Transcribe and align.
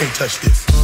can't 0.00 0.14
touch 0.14 0.40
this. 0.40 0.79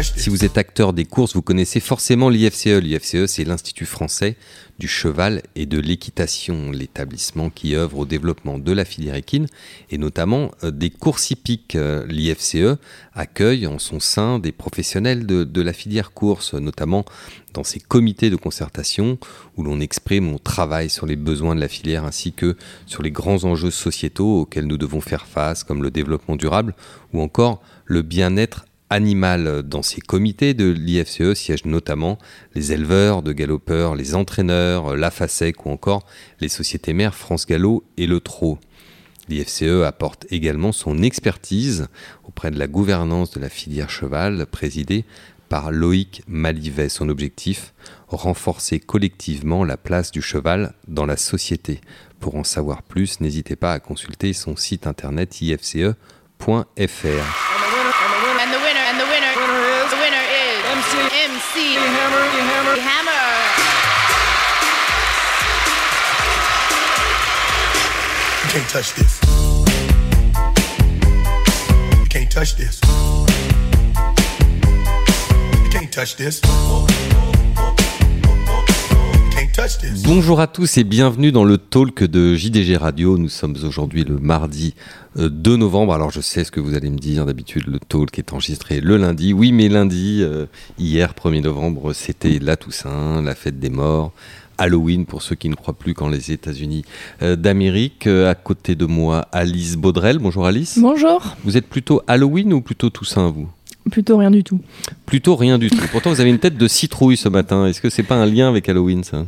Si 0.00 0.30
vous 0.30 0.44
êtes 0.46 0.56
acteur 0.56 0.94
des 0.94 1.04
courses, 1.04 1.34
vous 1.34 1.42
connaissez 1.42 1.78
forcément 1.78 2.30
l'IFCE. 2.30 2.80
L'IFCE, 2.80 3.26
c'est 3.26 3.44
l'Institut 3.44 3.84
français 3.84 4.36
du 4.78 4.88
cheval 4.88 5.42
et 5.54 5.66
de 5.66 5.78
l'équitation, 5.78 6.70
l'établissement 6.70 7.50
qui 7.50 7.76
œuvre 7.76 7.98
au 7.98 8.06
développement 8.06 8.58
de 8.58 8.72
la 8.72 8.86
filière 8.86 9.16
équine 9.16 9.48
et 9.90 9.98
notamment 9.98 10.50
euh, 10.64 10.70
des 10.70 10.88
courses 10.88 11.30
hippiques. 11.30 11.76
Euh, 11.76 12.06
L'IFCE 12.06 12.78
accueille 13.12 13.66
en 13.66 13.78
son 13.78 14.00
sein 14.00 14.38
des 14.38 14.50
professionnels 14.50 15.26
de, 15.26 15.44
de 15.44 15.60
la 15.60 15.74
filière 15.74 16.12
course, 16.12 16.54
notamment 16.54 17.04
dans 17.52 17.64
ses 17.64 17.78
comités 17.78 18.30
de 18.30 18.36
concertation 18.36 19.18
où 19.58 19.62
l'on 19.62 19.78
exprime, 19.78 20.32
on 20.32 20.38
travaille 20.38 20.88
sur 20.88 21.04
les 21.04 21.16
besoins 21.16 21.54
de 21.54 21.60
la 21.60 21.68
filière 21.68 22.04
ainsi 22.04 22.32
que 22.32 22.56
sur 22.86 23.02
les 23.02 23.10
grands 23.10 23.44
enjeux 23.44 23.70
sociétaux 23.70 24.40
auxquels 24.40 24.66
nous 24.66 24.78
devons 24.78 25.02
faire 25.02 25.26
face, 25.26 25.64
comme 25.64 25.82
le 25.82 25.90
développement 25.90 26.36
durable 26.36 26.74
ou 27.12 27.20
encore 27.20 27.60
le 27.84 28.00
bien-être 28.00 28.64
animal. 28.92 29.62
Dans 29.62 29.82
ces 29.82 30.00
comités 30.00 30.54
de 30.54 30.70
l'IFCE 30.70 31.34
siègent 31.34 31.64
notamment 31.64 32.18
les 32.54 32.72
éleveurs 32.72 33.22
de 33.22 33.32
galopeurs, 33.32 33.94
les 33.94 34.14
entraîneurs, 34.14 34.96
la 34.96 35.10
FASEC 35.10 35.66
ou 35.66 35.70
encore 35.70 36.06
les 36.40 36.48
sociétés 36.48 36.92
mères 36.92 37.14
France 37.14 37.46
Gallo 37.46 37.84
et 37.96 38.06
le 38.06 38.20
Trot. 38.20 38.58
L'IFCE 39.28 39.84
apporte 39.86 40.26
également 40.30 40.72
son 40.72 41.02
expertise 41.02 41.88
auprès 42.24 42.50
de 42.50 42.58
la 42.58 42.66
gouvernance 42.66 43.30
de 43.30 43.40
la 43.40 43.48
filière 43.48 43.88
cheval 43.88 44.46
présidée 44.46 45.04
par 45.48 45.70
Loïc 45.70 46.22
Malivet. 46.26 46.88
Son 46.88 47.08
objectif, 47.08 47.72
renforcer 48.08 48.78
collectivement 48.78 49.64
la 49.64 49.76
place 49.76 50.10
du 50.10 50.22
cheval 50.22 50.74
dans 50.88 51.06
la 51.06 51.16
société. 51.16 51.80
Pour 52.20 52.36
en 52.36 52.44
savoir 52.44 52.82
plus, 52.82 53.20
n'hésitez 53.20 53.56
pas 53.56 53.72
à 53.72 53.80
consulter 53.80 54.32
son 54.32 54.56
site 54.56 54.86
internet 54.86 55.40
ifce.fr. 55.40 55.92
MC 61.54 61.74
Hammer, 61.74 62.24
Hammer, 62.48 62.76
Hammer. 62.80 63.24
You 68.42 68.48
can't 68.52 68.68
touch 68.70 68.94
this. 68.94 69.20
You 71.98 72.06
can't 72.06 72.30
touch 72.30 72.56
this. 72.56 72.80
You 75.62 75.70
can't 75.70 75.92
touch 75.92 76.16
this. 76.16 76.40
Bonjour 80.04 80.40
à 80.40 80.48
tous 80.48 80.78
et 80.78 80.82
bienvenue 80.82 81.30
dans 81.30 81.44
le 81.44 81.56
talk 81.56 82.02
de 82.02 82.34
JDG 82.34 82.76
Radio. 82.76 83.16
Nous 83.16 83.28
sommes 83.28 83.54
aujourd'hui 83.64 84.02
le 84.02 84.18
mardi 84.18 84.74
2 85.14 85.52
euh, 85.52 85.56
novembre. 85.56 85.94
Alors 85.94 86.10
je 86.10 86.20
sais 86.20 86.42
ce 86.42 86.50
que 86.50 86.58
vous 86.58 86.74
allez 86.74 86.90
me 86.90 86.98
dire. 86.98 87.26
D'habitude, 87.26 87.68
le 87.68 87.78
talk 87.78 88.18
est 88.18 88.32
enregistré 88.32 88.80
le 88.80 88.96
lundi. 88.96 89.32
Oui, 89.32 89.52
mais 89.52 89.68
lundi, 89.68 90.18
euh, 90.22 90.46
hier 90.78 91.14
1er 91.14 91.42
novembre, 91.42 91.92
c'était 91.92 92.40
la 92.40 92.56
Toussaint, 92.56 93.22
la 93.22 93.36
fête 93.36 93.60
des 93.60 93.70
morts. 93.70 94.12
Halloween 94.58 95.06
pour 95.06 95.22
ceux 95.22 95.36
qui 95.36 95.48
ne 95.48 95.54
croient 95.54 95.78
plus 95.78 95.94
qu'en 95.94 96.08
les 96.08 96.32
États-Unis 96.32 96.84
euh, 97.22 97.36
d'Amérique. 97.36 98.08
à 98.08 98.34
côté 98.34 98.74
de 98.74 98.86
moi, 98.86 99.28
Alice 99.30 99.76
Baudrel. 99.76 100.18
Bonjour 100.18 100.44
Alice. 100.44 100.76
Bonjour. 100.80 101.36
Vous 101.44 101.56
êtes 101.56 101.68
plutôt 101.68 102.02
Halloween 102.08 102.52
ou 102.52 102.62
plutôt 102.62 102.90
Toussaint, 102.90 103.30
vous? 103.30 103.48
Plutôt 103.92 104.16
rien 104.16 104.32
du 104.32 104.42
tout. 104.42 104.60
Plutôt 105.06 105.36
rien 105.36 105.58
du 105.58 105.70
tout. 105.70 105.84
Pourtant, 105.92 106.10
vous 106.10 106.20
avez 106.20 106.30
une 106.30 106.40
tête 106.40 106.56
de 106.56 106.66
citrouille 106.66 107.16
ce 107.16 107.28
matin. 107.28 107.66
Est-ce 107.66 107.80
que 107.80 107.90
c'est 107.90 108.02
pas 108.02 108.16
un 108.16 108.26
lien 108.26 108.48
avec 108.48 108.68
Halloween, 108.68 109.04
ça? 109.04 109.24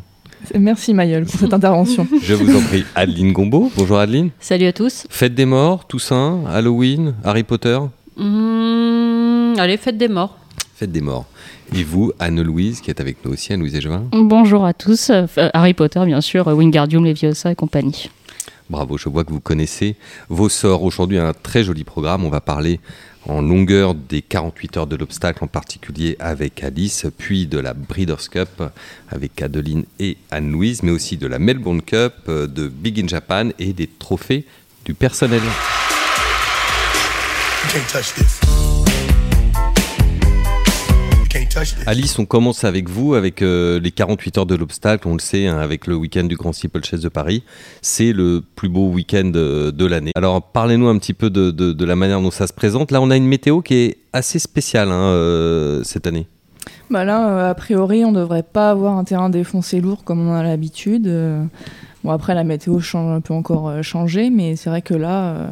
Merci 0.58 0.94
Mayol 0.94 1.24
pour 1.24 1.40
cette 1.40 1.52
intervention. 1.54 2.06
Je 2.22 2.34
vous 2.34 2.56
en 2.56 2.60
prie. 2.62 2.84
Adeline 2.94 3.32
Gombeau, 3.32 3.70
bonjour 3.76 3.98
Adeline. 3.98 4.30
Salut 4.40 4.66
à 4.66 4.72
tous. 4.72 5.06
Fête 5.10 5.34
des 5.34 5.46
morts, 5.46 5.86
Toussaint, 5.86 6.40
Halloween, 6.48 7.14
Harry 7.24 7.42
Potter 7.42 7.78
mmh, 8.16 9.54
Allez, 9.58 9.76
fête 9.76 9.96
des 9.96 10.08
morts. 10.08 10.38
Fête 10.74 10.92
des 10.92 11.00
morts. 11.00 11.26
Et 11.74 11.82
vous, 11.82 12.12
Anne-Louise, 12.18 12.80
qui 12.80 12.90
est 12.90 13.00
avec 13.00 13.24
nous 13.24 13.32
aussi, 13.32 13.52
Anne-Louise 13.52 13.74
Égevin 13.74 14.04
Bonjour 14.12 14.64
à 14.64 14.74
tous. 14.74 15.10
Euh, 15.10 15.26
Harry 15.54 15.74
Potter, 15.74 16.02
bien 16.04 16.20
sûr, 16.20 16.46
Wingardium 16.46 17.04
Leviosa 17.04 17.52
et 17.52 17.54
compagnie. 17.54 18.10
Bravo, 18.70 18.96
je 18.96 19.08
vois 19.08 19.24
que 19.24 19.32
vous 19.32 19.40
connaissez 19.40 19.96
vos 20.28 20.48
sorts. 20.48 20.82
Aujourd'hui, 20.84 21.18
un 21.18 21.32
très 21.34 21.64
joli 21.64 21.84
programme. 21.84 22.24
On 22.24 22.30
va 22.30 22.40
parler 22.40 22.80
en 23.28 23.42
longueur 23.42 23.94
des 23.94 24.22
48 24.22 24.76
heures 24.76 24.86
de 24.86 24.96
l'obstacle, 24.96 25.44
en 25.44 25.46
particulier 25.46 26.16
avec 26.18 26.62
Alice, 26.62 27.06
puis 27.16 27.46
de 27.46 27.58
la 27.58 27.74
Breeders' 27.74 28.28
Cup 28.30 28.62
avec 29.08 29.40
Adeline 29.40 29.84
et 29.98 30.16
Anne-Louise, 30.30 30.82
mais 30.82 30.90
aussi 30.90 31.16
de 31.16 31.26
la 31.26 31.38
Melbourne 31.38 31.82
Cup, 31.82 32.14
euh, 32.28 32.46
de 32.46 32.68
Big 32.68 33.00
in 33.00 33.08
Japan 33.08 33.50
et 33.58 33.72
des 33.72 33.86
trophées 33.86 34.44
du 34.84 34.94
personnel. 34.94 35.42
Alice, 41.86 42.18
on 42.18 42.26
commence 42.26 42.64
avec 42.64 42.88
vous, 42.88 43.14
avec 43.14 43.42
euh, 43.42 43.80
les 43.80 43.90
48 43.90 44.38
heures 44.38 44.46
de 44.46 44.54
l'obstacle, 44.54 45.08
on 45.08 45.14
le 45.14 45.20
sait, 45.20 45.46
hein, 45.46 45.58
avec 45.58 45.86
le 45.86 45.96
week-end 45.96 46.24
du 46.24 46.36
Grand 46.36 46.52
Steeplechase 46.52 47.00
de 47.00 47.08
Paris. 47.08 47.42
C'est 47.82 48.12
le 48.12 48.42
plus 48.54 48.68
beau 48.68 48.88
week-end 48.88 49.32
euh, 49.34 49.70
de, 49.70 49.86
l'année. 49.86 50.12
Alors, 50.14 50.42
parlez-nous 50.42 50.88
un 50.88 50.98
petit 50.98 51.14
peu 51.14 51.30
de, 51.30 51.84
la 51.84 51.96
manière 51.96 52.20
dont 52.20 52.30
ça 52.30 52.46
se 52.46 52.52
présente. 52.52 52.90
Là, 52.90 53.00
on 53.00 53.10
a 53.10 53.16
une 53.16 53.26
météo 53.26 53.62
qui 53.62 53.74
est 53.74 53.98
assez 54.12 54.38
spéciale 54.38 54.90
hein, 54.90 55.10
euh, 55.10 55.82
cette 55.84 56.06
année. 56.06 56.26
Bah 56.90 57.04
là, 57.04 57.48
a 57.48 57.54
priori, 57.54 58.04
on 58.04 58.12
ne 58.12 58.20
devrait 58.20 58.42
pas 58.42 58.70
avoir 58.70 58.96
un 58.96 59.04
terrain 59.04 59.30
défoncé 59.30 59.80
lourd 59.80 60.04
comme 60.04 60.26
on 60.28 60.34
a 60.34 60.42
l'habitude. 60.42 61.10
Bon, 62.04 62.10
après, 62.10 62.34
la 62.34 62.44
météo 62.44 62.78
change, 62.80 63.22
peut 63.22 63.34
encore 63.34 63.82
changer, 63.82 64.30
mais 64.30 64.56
c'est 64.56 64.70
vrai 64.70 64.82
que 64.82 64.94
là, 64.94 65.50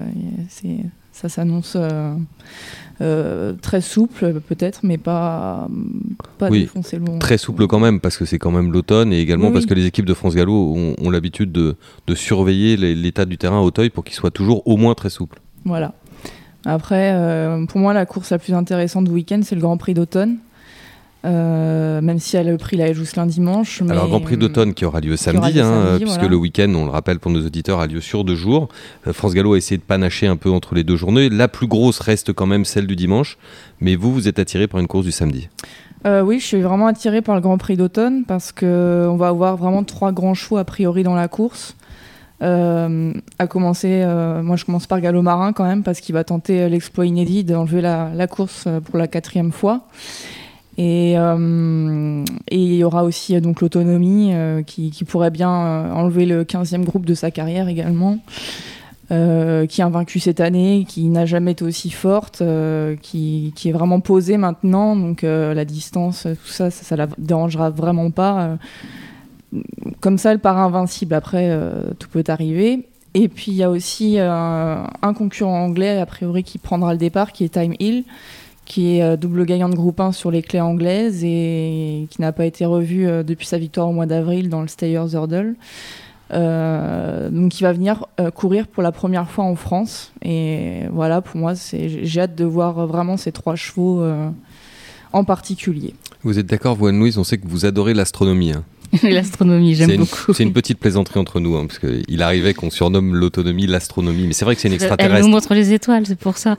ça 1.23 1.29
s'annonce 1.29 1.77
euh, 3.03 3.55
très 3.63 3.81
souple 3.81 4.41
peut-être, 4.47 4.81
mais 4.85 4.99
pas, 4.99 5.69
pas 6.39 6.51
oui, 6.51 6.69
Très 7.19 7.39
souple 7.39 7.67
quand 7.67 7.81
même, 7.81 7.99
parce 7.99 8.17
que 8.17 8.25
c'est 8.25 8.39
quand 8.39 8.53
même 8.53 8.71
l'automne, 8.71 9.13
et 9.13 9.21
également 9.21 9.51
parce 9.51 9.67
que 9.67 9.75
les 9.75 9.87
équipes 9.87 10.05
de 10.05 10.15
France 10.15 10.35
Gallo 10.37 10.75
ont, 10.99 11.11
l'habitude 11.11 11.51
de, 11.51 11.77
de, 12.07 12.15
surveiller 12.15 12.77
l'état 12.77 13.25
du 13.25 13.39
terrain 13.39 13.59
à 13.59 13.63
Hauteuil 13.63 13.91
pour 13.91 14.05
qu'il 14.05 14.15
soit 14.15 14.31
toujours 14.31 14.67
au 14.69 14.77
moins 14.77 14.95
très 14.95 15.11
souple. 15.11 15.41
Voilà. 15.65 15.95
Après, 16.65 17.13
euh, 17.15 17.67
pour 17.67 17.81
moi, 17.81 17.93
la 17.93 18.07
course 18.07 18.31
la 18.31 18.39
plus 18.39 18.55
intéressante 18.55 19.05
du 19.05 19.11
week-end, 19.11 19.41
c'est 19.43 19.57
le 19.57 19.61
Grand 19.61 19.79
Prix 19.79 19.95
d'automne. 19.95 20.37
Euh, 21.25 22.01
même 22.01 22.19
si 22.19 22.37
elle 22.37 22.49
a 22.49 22.57
pris 22.57 22.77
la 22.77 22.93
Jousselin 22.93 23.27
dimanche. 23.27 23.81
Alors, 23.89 24.09
Grand 24.09 24.21
Prix 24.21 24.37
d'automne 24.37 24.75
qui 24.75 24.85
aura 24.85 25.01
lieu 25.01 25.17
samedi, 25.17 25.61
hein, 25.61 25.97
puisque 26.01 26.23
le 26.23 26.37
week-end, 26.37 26.73
on 26.75 26.85
le 26.85 26.91
rappelle 26.91 27.21
pour 27.21 27.31
nos 27.31 27.47
auditeurs, 27.47 27.79
a 27.79 27.87
lieu 27.87 28.01
sur 28.01 28.25
deux 28.25 28.35
jours. 28.35 28.69
Euh, 29.07 29.13
France 29.13 29.33
Gallo 29.33 29.55
a 29.55 29.57
essayé 29.57 29.79
de 29.79 29.83
panacher 29.83 30.27
un 30.27 30.37
peu 30.37 30.51
entre 30.51 30.75
les 30.75 30.83
deux 30.83 30.97
journées. 30.97 31.29
La 31.29 31.47
plus 31.47 31.69
grosse 31.69 32.01
reste 32.01 32.33
quand 32.33 32.47
même 32.47 32.65
celle 32.65 32.89
du 32.89 32.97
dimanche, 32.97 33.39
mais 33.81 33.95
vous, 33.95 34.13
vous 34.13 34.27
êtes 34.27 34.41
attiré 34.41 34.67
par 34.67 34.81
une 34.81 34.89
course 34.89 35.05
du 35.05 35.13
samedi. 35.13 35.49
Euh, 36.07 36.23
oui, 36.23 36.41
je 36.41 36.47
suis 36.47 36.61
vraiment 36.61 36.89
attiré 36.89 37.23
par 37.23 37.37
le 37.37 37.41
Grand 37.41 37.57
Prix 37.57 37.77
d'automne 37.77 38.25
parce 38.25 38.51
qu'on 38.51 39.17
va 39.17 39.29
avoir 39.29 39.57
vraiment 39.57 39.85
trois 39.85 40.11
grands 40.11 40.35
chevaux 40.35 40.57
a 40.57 40.65
priori 40.65 41.05
dans 41.05 41.15
la 41.15 41.29
course. 41.29 41.77
à 42.41 43.47
commencer, 43.49 44.05
moi 44.43 44.57
je 44.57 44.65
commence 44.65 44.89
par 44.89 45.01
Gallo 45.01 45.23
Marin 45.23 45.53
quand 45.53 45.63
même 45.63 45.85
parce 45.85 46.01
qu'il 46.01 46.13
va 46.13 46.25
tenter 46.25 46.69
l'exploit 46.69 47.07
inédit 47.07 47.45
d'enlever 47.45 47.81
la, 47.81 48.11
la, 48.13 48.27
course 48.27 48.67
pour 48.85 48.99
la 48.99 49.07
quatrième 49.07 49.53
fois. 49.53 49.87
Euh, 50.79 52.25
et, 52.51 52.57
il 52.57 52.75
y 52.75 52.85
aura 52.85 53.05
aussi 53.05 53.37
euh, 53.37 53.41
donc 53.41 53.61
l'autonomie 53.61 54.31
euh, 54.33 54.63
qui, 54.63 54.91
pourrait 55.07 55.31
bien 55.31 55.51
enlever 55.51 56.25
le 56.27 56.45
15e 56.45 56.85
groupe 56.85 57.05
de 57.05 57.15
sa 57.15 57.31
carrière 57.31 57.69
également. 57.69 58.19
qui 59.09 59.83
a 59.83 59.89
vaincu 59.91 60.21
cette 60.21 60.41
année, 60.41 60.87
qui 60.89 61.05
n'a 61.11 61.27
jamais 61.27 61.53
été 61.53 61.65
aussi 61.65 61.91
forte, 61.91 62.43
qui, 63.03 63.53
est 63.65 63.73
vraiment 63.73 64.01
posée 64.01 64.39
maintenant. 64.39 64.97
Donc 64.97 65.23
la 65.23 65.65
distance, 65.67 66.23
tout 66.23 66.51
ça, 66.51 66.71
ça, 66.71 66.95
ne 66.95 66.99
la 67.03 67.09
dérangera 67.19 67.69
vraiment 67.69 68.11
pas. 68.11 68.57
comme 70.01 70.17
ça, 70.17 70.33
elle 70.33 70.39
part 70.39 70.57
invincible. 70.57 71.13
Après, 71.15 71.55
tout 71.99 72.09
peut 72.09 72.25
arriver. 72.29 72.89
Et 73.13 73.29
puis 73.29 73.53
il 73.53 73.57
y 73.57 73.63
a 73.63 73.69
aussi 73.69 74.19
un 74.19 75.15
concurrent 75.15 75.63
anglais, 75.63 76.01
a 76.01 76.07
priori, 76.07 76.43
qui 76.43 76.57
prendra 76.57 76.93
le 76.93 76.99
départ, 76.99 77.33
qui 77.33 77.45
est 77.45 77.51
Time 77.51 77.75
Hill 77.81 78.05
qui 78.73 78.97
est 78.97 79.03
euh, 79.03 79.19
double 79.19 79.45
gagnant 79.45 79.69
de 79.69 79.75
groupe 79.75 80.01
1 80.01 80.13
sur 80.13 80.31
les 80.31 80.41
clés 80.41 80.63
anglaises 80.63 81.23
et 81.25 82.07
qui 82.09 82.23
n'a 82.23 82.33
pas 82.33 82.47
été 82.47 82.65
revu 82.65 83.07
euh, 83.07 83.23
depuis 83.23 83.47
sa 83.47 83.59
victoire 83.59 83.87
au 83.87 83.93
mois 83.93 84.07
d'avril 84.07 84.49
dans 84.49 84.63
le 84.63 84.69
Stayers 84.69 85.13
Hurdle. 85.13 85.57
Euh, 86.33 87.29
donc 87.29 87.61
il 87.61 87.65
va 87.65 87.75
venir 87.75 88.07
courir 88.35 88.67
pour 88.67 88.83
la 88.83 88.91
première 88.91 89.29
fois 89.29 89.45
en 89.45 89.57
France 89.57 90.15
et 90.23 90.85
voilà 90.91 91.21
pour 91.21 91.39
moi 91.39 91.53
j'ai 91.55 92.21
hâte 92.21 92.35
de 92.35 92.47
voir 92.47 92.87
vraiment 92.87 93.19
ces 93.19 93.33
trois 93.33 93.57
chevaux 93.57 94.03
en 95.13 95.25
particulier. 95.25 95.95
Vous 96.23 96.39
êtes 96.39 96.47
d'accord 96.47 96.75
vous 96.75 96.87
Anne-Louise? 96.87 97.19
On 97.19 97.25
sait 97.25 97.37
que 97.37 97.47
vous 97.47 97.67
adorez 97.67 97.93
l'astronomie. 97.93 98.53
Hein. 98.53 98.65
l'astronomie, 99.03 99.75
j'aime 99.75 99.97
beaucoup. 99.97 100.35
C'est 100.35 100.43
une 100.43 100.53
petite 100.53 100.79
plaisanterie 100.79 101.19
entre 101.19 101.41
nous, 101.41 101.57
hein, 101.57 101.67
parce 101.67 101.79
qu'il 101.79 102.23
arrivait 102.23 102.53
qu'on 102.53 102.71
surnomme 102.71 103.15
l'autonomie 103.15 103.67
l'astronomie, 103.67 104.27
mais 104.27 104.33
c'est 104.33 104.45
vrai 104.45 104.55
que 104.55 104.61
c'est 104.61 104.69
une 104.69 104.75
extraterrestre. 104.75 105.17
Elle 105.17 105.23
nous 105.23 105.31
montre 105.31 105.55
les 105.55 105.73
étoiles, 105.73 106.07
c'est 106.07 106.19
pour 106.19 106.39
ça. 106.39 106.57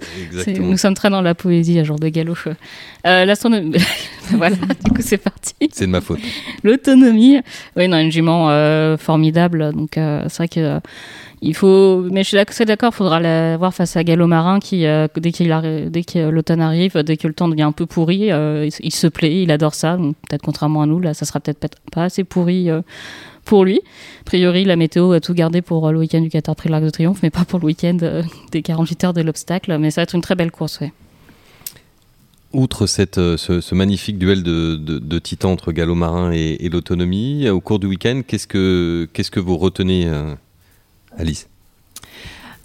Nous 0.47 0.77
sommes 0.77 0.95
très 0.95 1.09
dans 1.09 1.21
la 1.21 1.35
poésie 1.35 1.79
à 1.79 1.83
jour 1.83 1.99
de 1.99 2.09
galop. 2.09 2.35
Euh, 3.05 3.25
l'astronomie, 3.25 3.75
voilà, 4.37 4.55
du 4.55 4.91
coup 4.91 5.01
c'est 5.01 5.17
parti. 5.17 5.53
C'est 5.71 5.85
de 5.85 5.91
ma 5.91 6.01
faute. 6.01 6.19
L'autonomie. 6.63 7.39
Oui, 7.75 7.87
non, 7.87 7.97
une 7.99 8.11
jument 8.11 8.49
euh, 8.49 8.97
formidable. 8.97 9.71
Donc 9.73 9.97
euh, 9.97 10.23
c'est 10.29 10.37
vrai 10.37 10.47
que 10.47 10.59
euh, 10.59 10.79
il 11.41 11.53
faut. 11.55 12.01
Mais 12.11 12.23
je 12.23 12.29
suis 12.29 12.65
d'accord, 12.65 12.91
il 12.93 12.95
faudra 12.95 13.19
la 13.19 13.57
voir 13.57 13.73
face 13.73 13.95
à 13.97 14.03
Gallo 14.03 14.27
Marin 14.27 14.59
qui, 14.59 14.81
dès 15.17 15.31
qu'il 15.31 15.49
arri- 15.51 15.89
dès 15.89 16.03
que 16.03 16.29
l'automne 16.29 16.61
arrive, 16.61 16.97
dès 17.03 17.17
que 17.17 17.27
le 17.27 17.33
temps 17.33 17.49
devient 17.49 17.63
un 17.63 17.71
peu 17.73 17.85
pourri, 17.85 18.29
il, 18.29 18.93
se 18.93 19.07
plaît, 19.07 19.41
il 19.43 19.51
adore 19.51 19.75
ça. 19.75 19.97
Donc 19.97 20.15
peut-être 20.29 20.41
contrairement 20.43 20.81
à 20.83 20.85
nous, 20.85 20.99
là, 20.99 21.13
ça 21.13 21.25
sera 21.25 21.39
peut-être 21.41 21.59
pas- 21.91 22.03
assez 22.03 22.23
pourri. 22.23 22.69
pour 23.45 23.65
lui. 23.65 23.81
A 24.21 24.23
priori, 24.23 24.63
la 24.63 24.77
météo 24.77 25.11
a 25.11 25.19
tout 25.19 25.33
gardé 25.33 25.61
pour 25.61 25.91
le 25.91 25.99
week-end 25.99 26.21
du 26.21 26.29
Qatar 26.29 26.55
Prix 26.55 26.69
de 26.69 26.71
l'Arc 26.71 26.83
de 26.85 26.89
Triomphe, 26.89 27.19
mais 27.23 27.29
pas 27.29 27.43
pour 27.43 27.59
le 27.59 27.65
week-end 27.65 27.97
des 28.53 28.61
48 28.61 29.03
heures 29.03 29.13
de 29.13 29.21
l'obstacle. 29.21 29.77
Mais 29.79 29.91
ça 29.91 29.99
va 29.99 30.03
être 30.03 30.15
une 30.15 30.21
très 30.21 30.35
belle 30.35 30.51
course, 30.51 30.79
ouais. 30.79 30.93
Outre 32.53 32.85
euh, 33.17 33.37
ce, 33.37 33.75
magnifique 33.75 34.17
duel 34.17 34.43
de, 34.43 35.19
titans 35.19 35.51
entre 35.51 35.71
Gallo 35.71 35.95
Marin 35.95 36.31
et, 36.31 36.69
l'autonomie, 36.69 37.49
au 37.49 37.59
cours 37.59 37.79
du 37.79 37.87
week-end, 37.87 38.21
qu'est-ce 38.25 38.47
que, 38.47 39.39
vous 39.39 39.57
retenez, 39.57 40.05
euh, 40.07 40.35
Alice? 41.17 41.47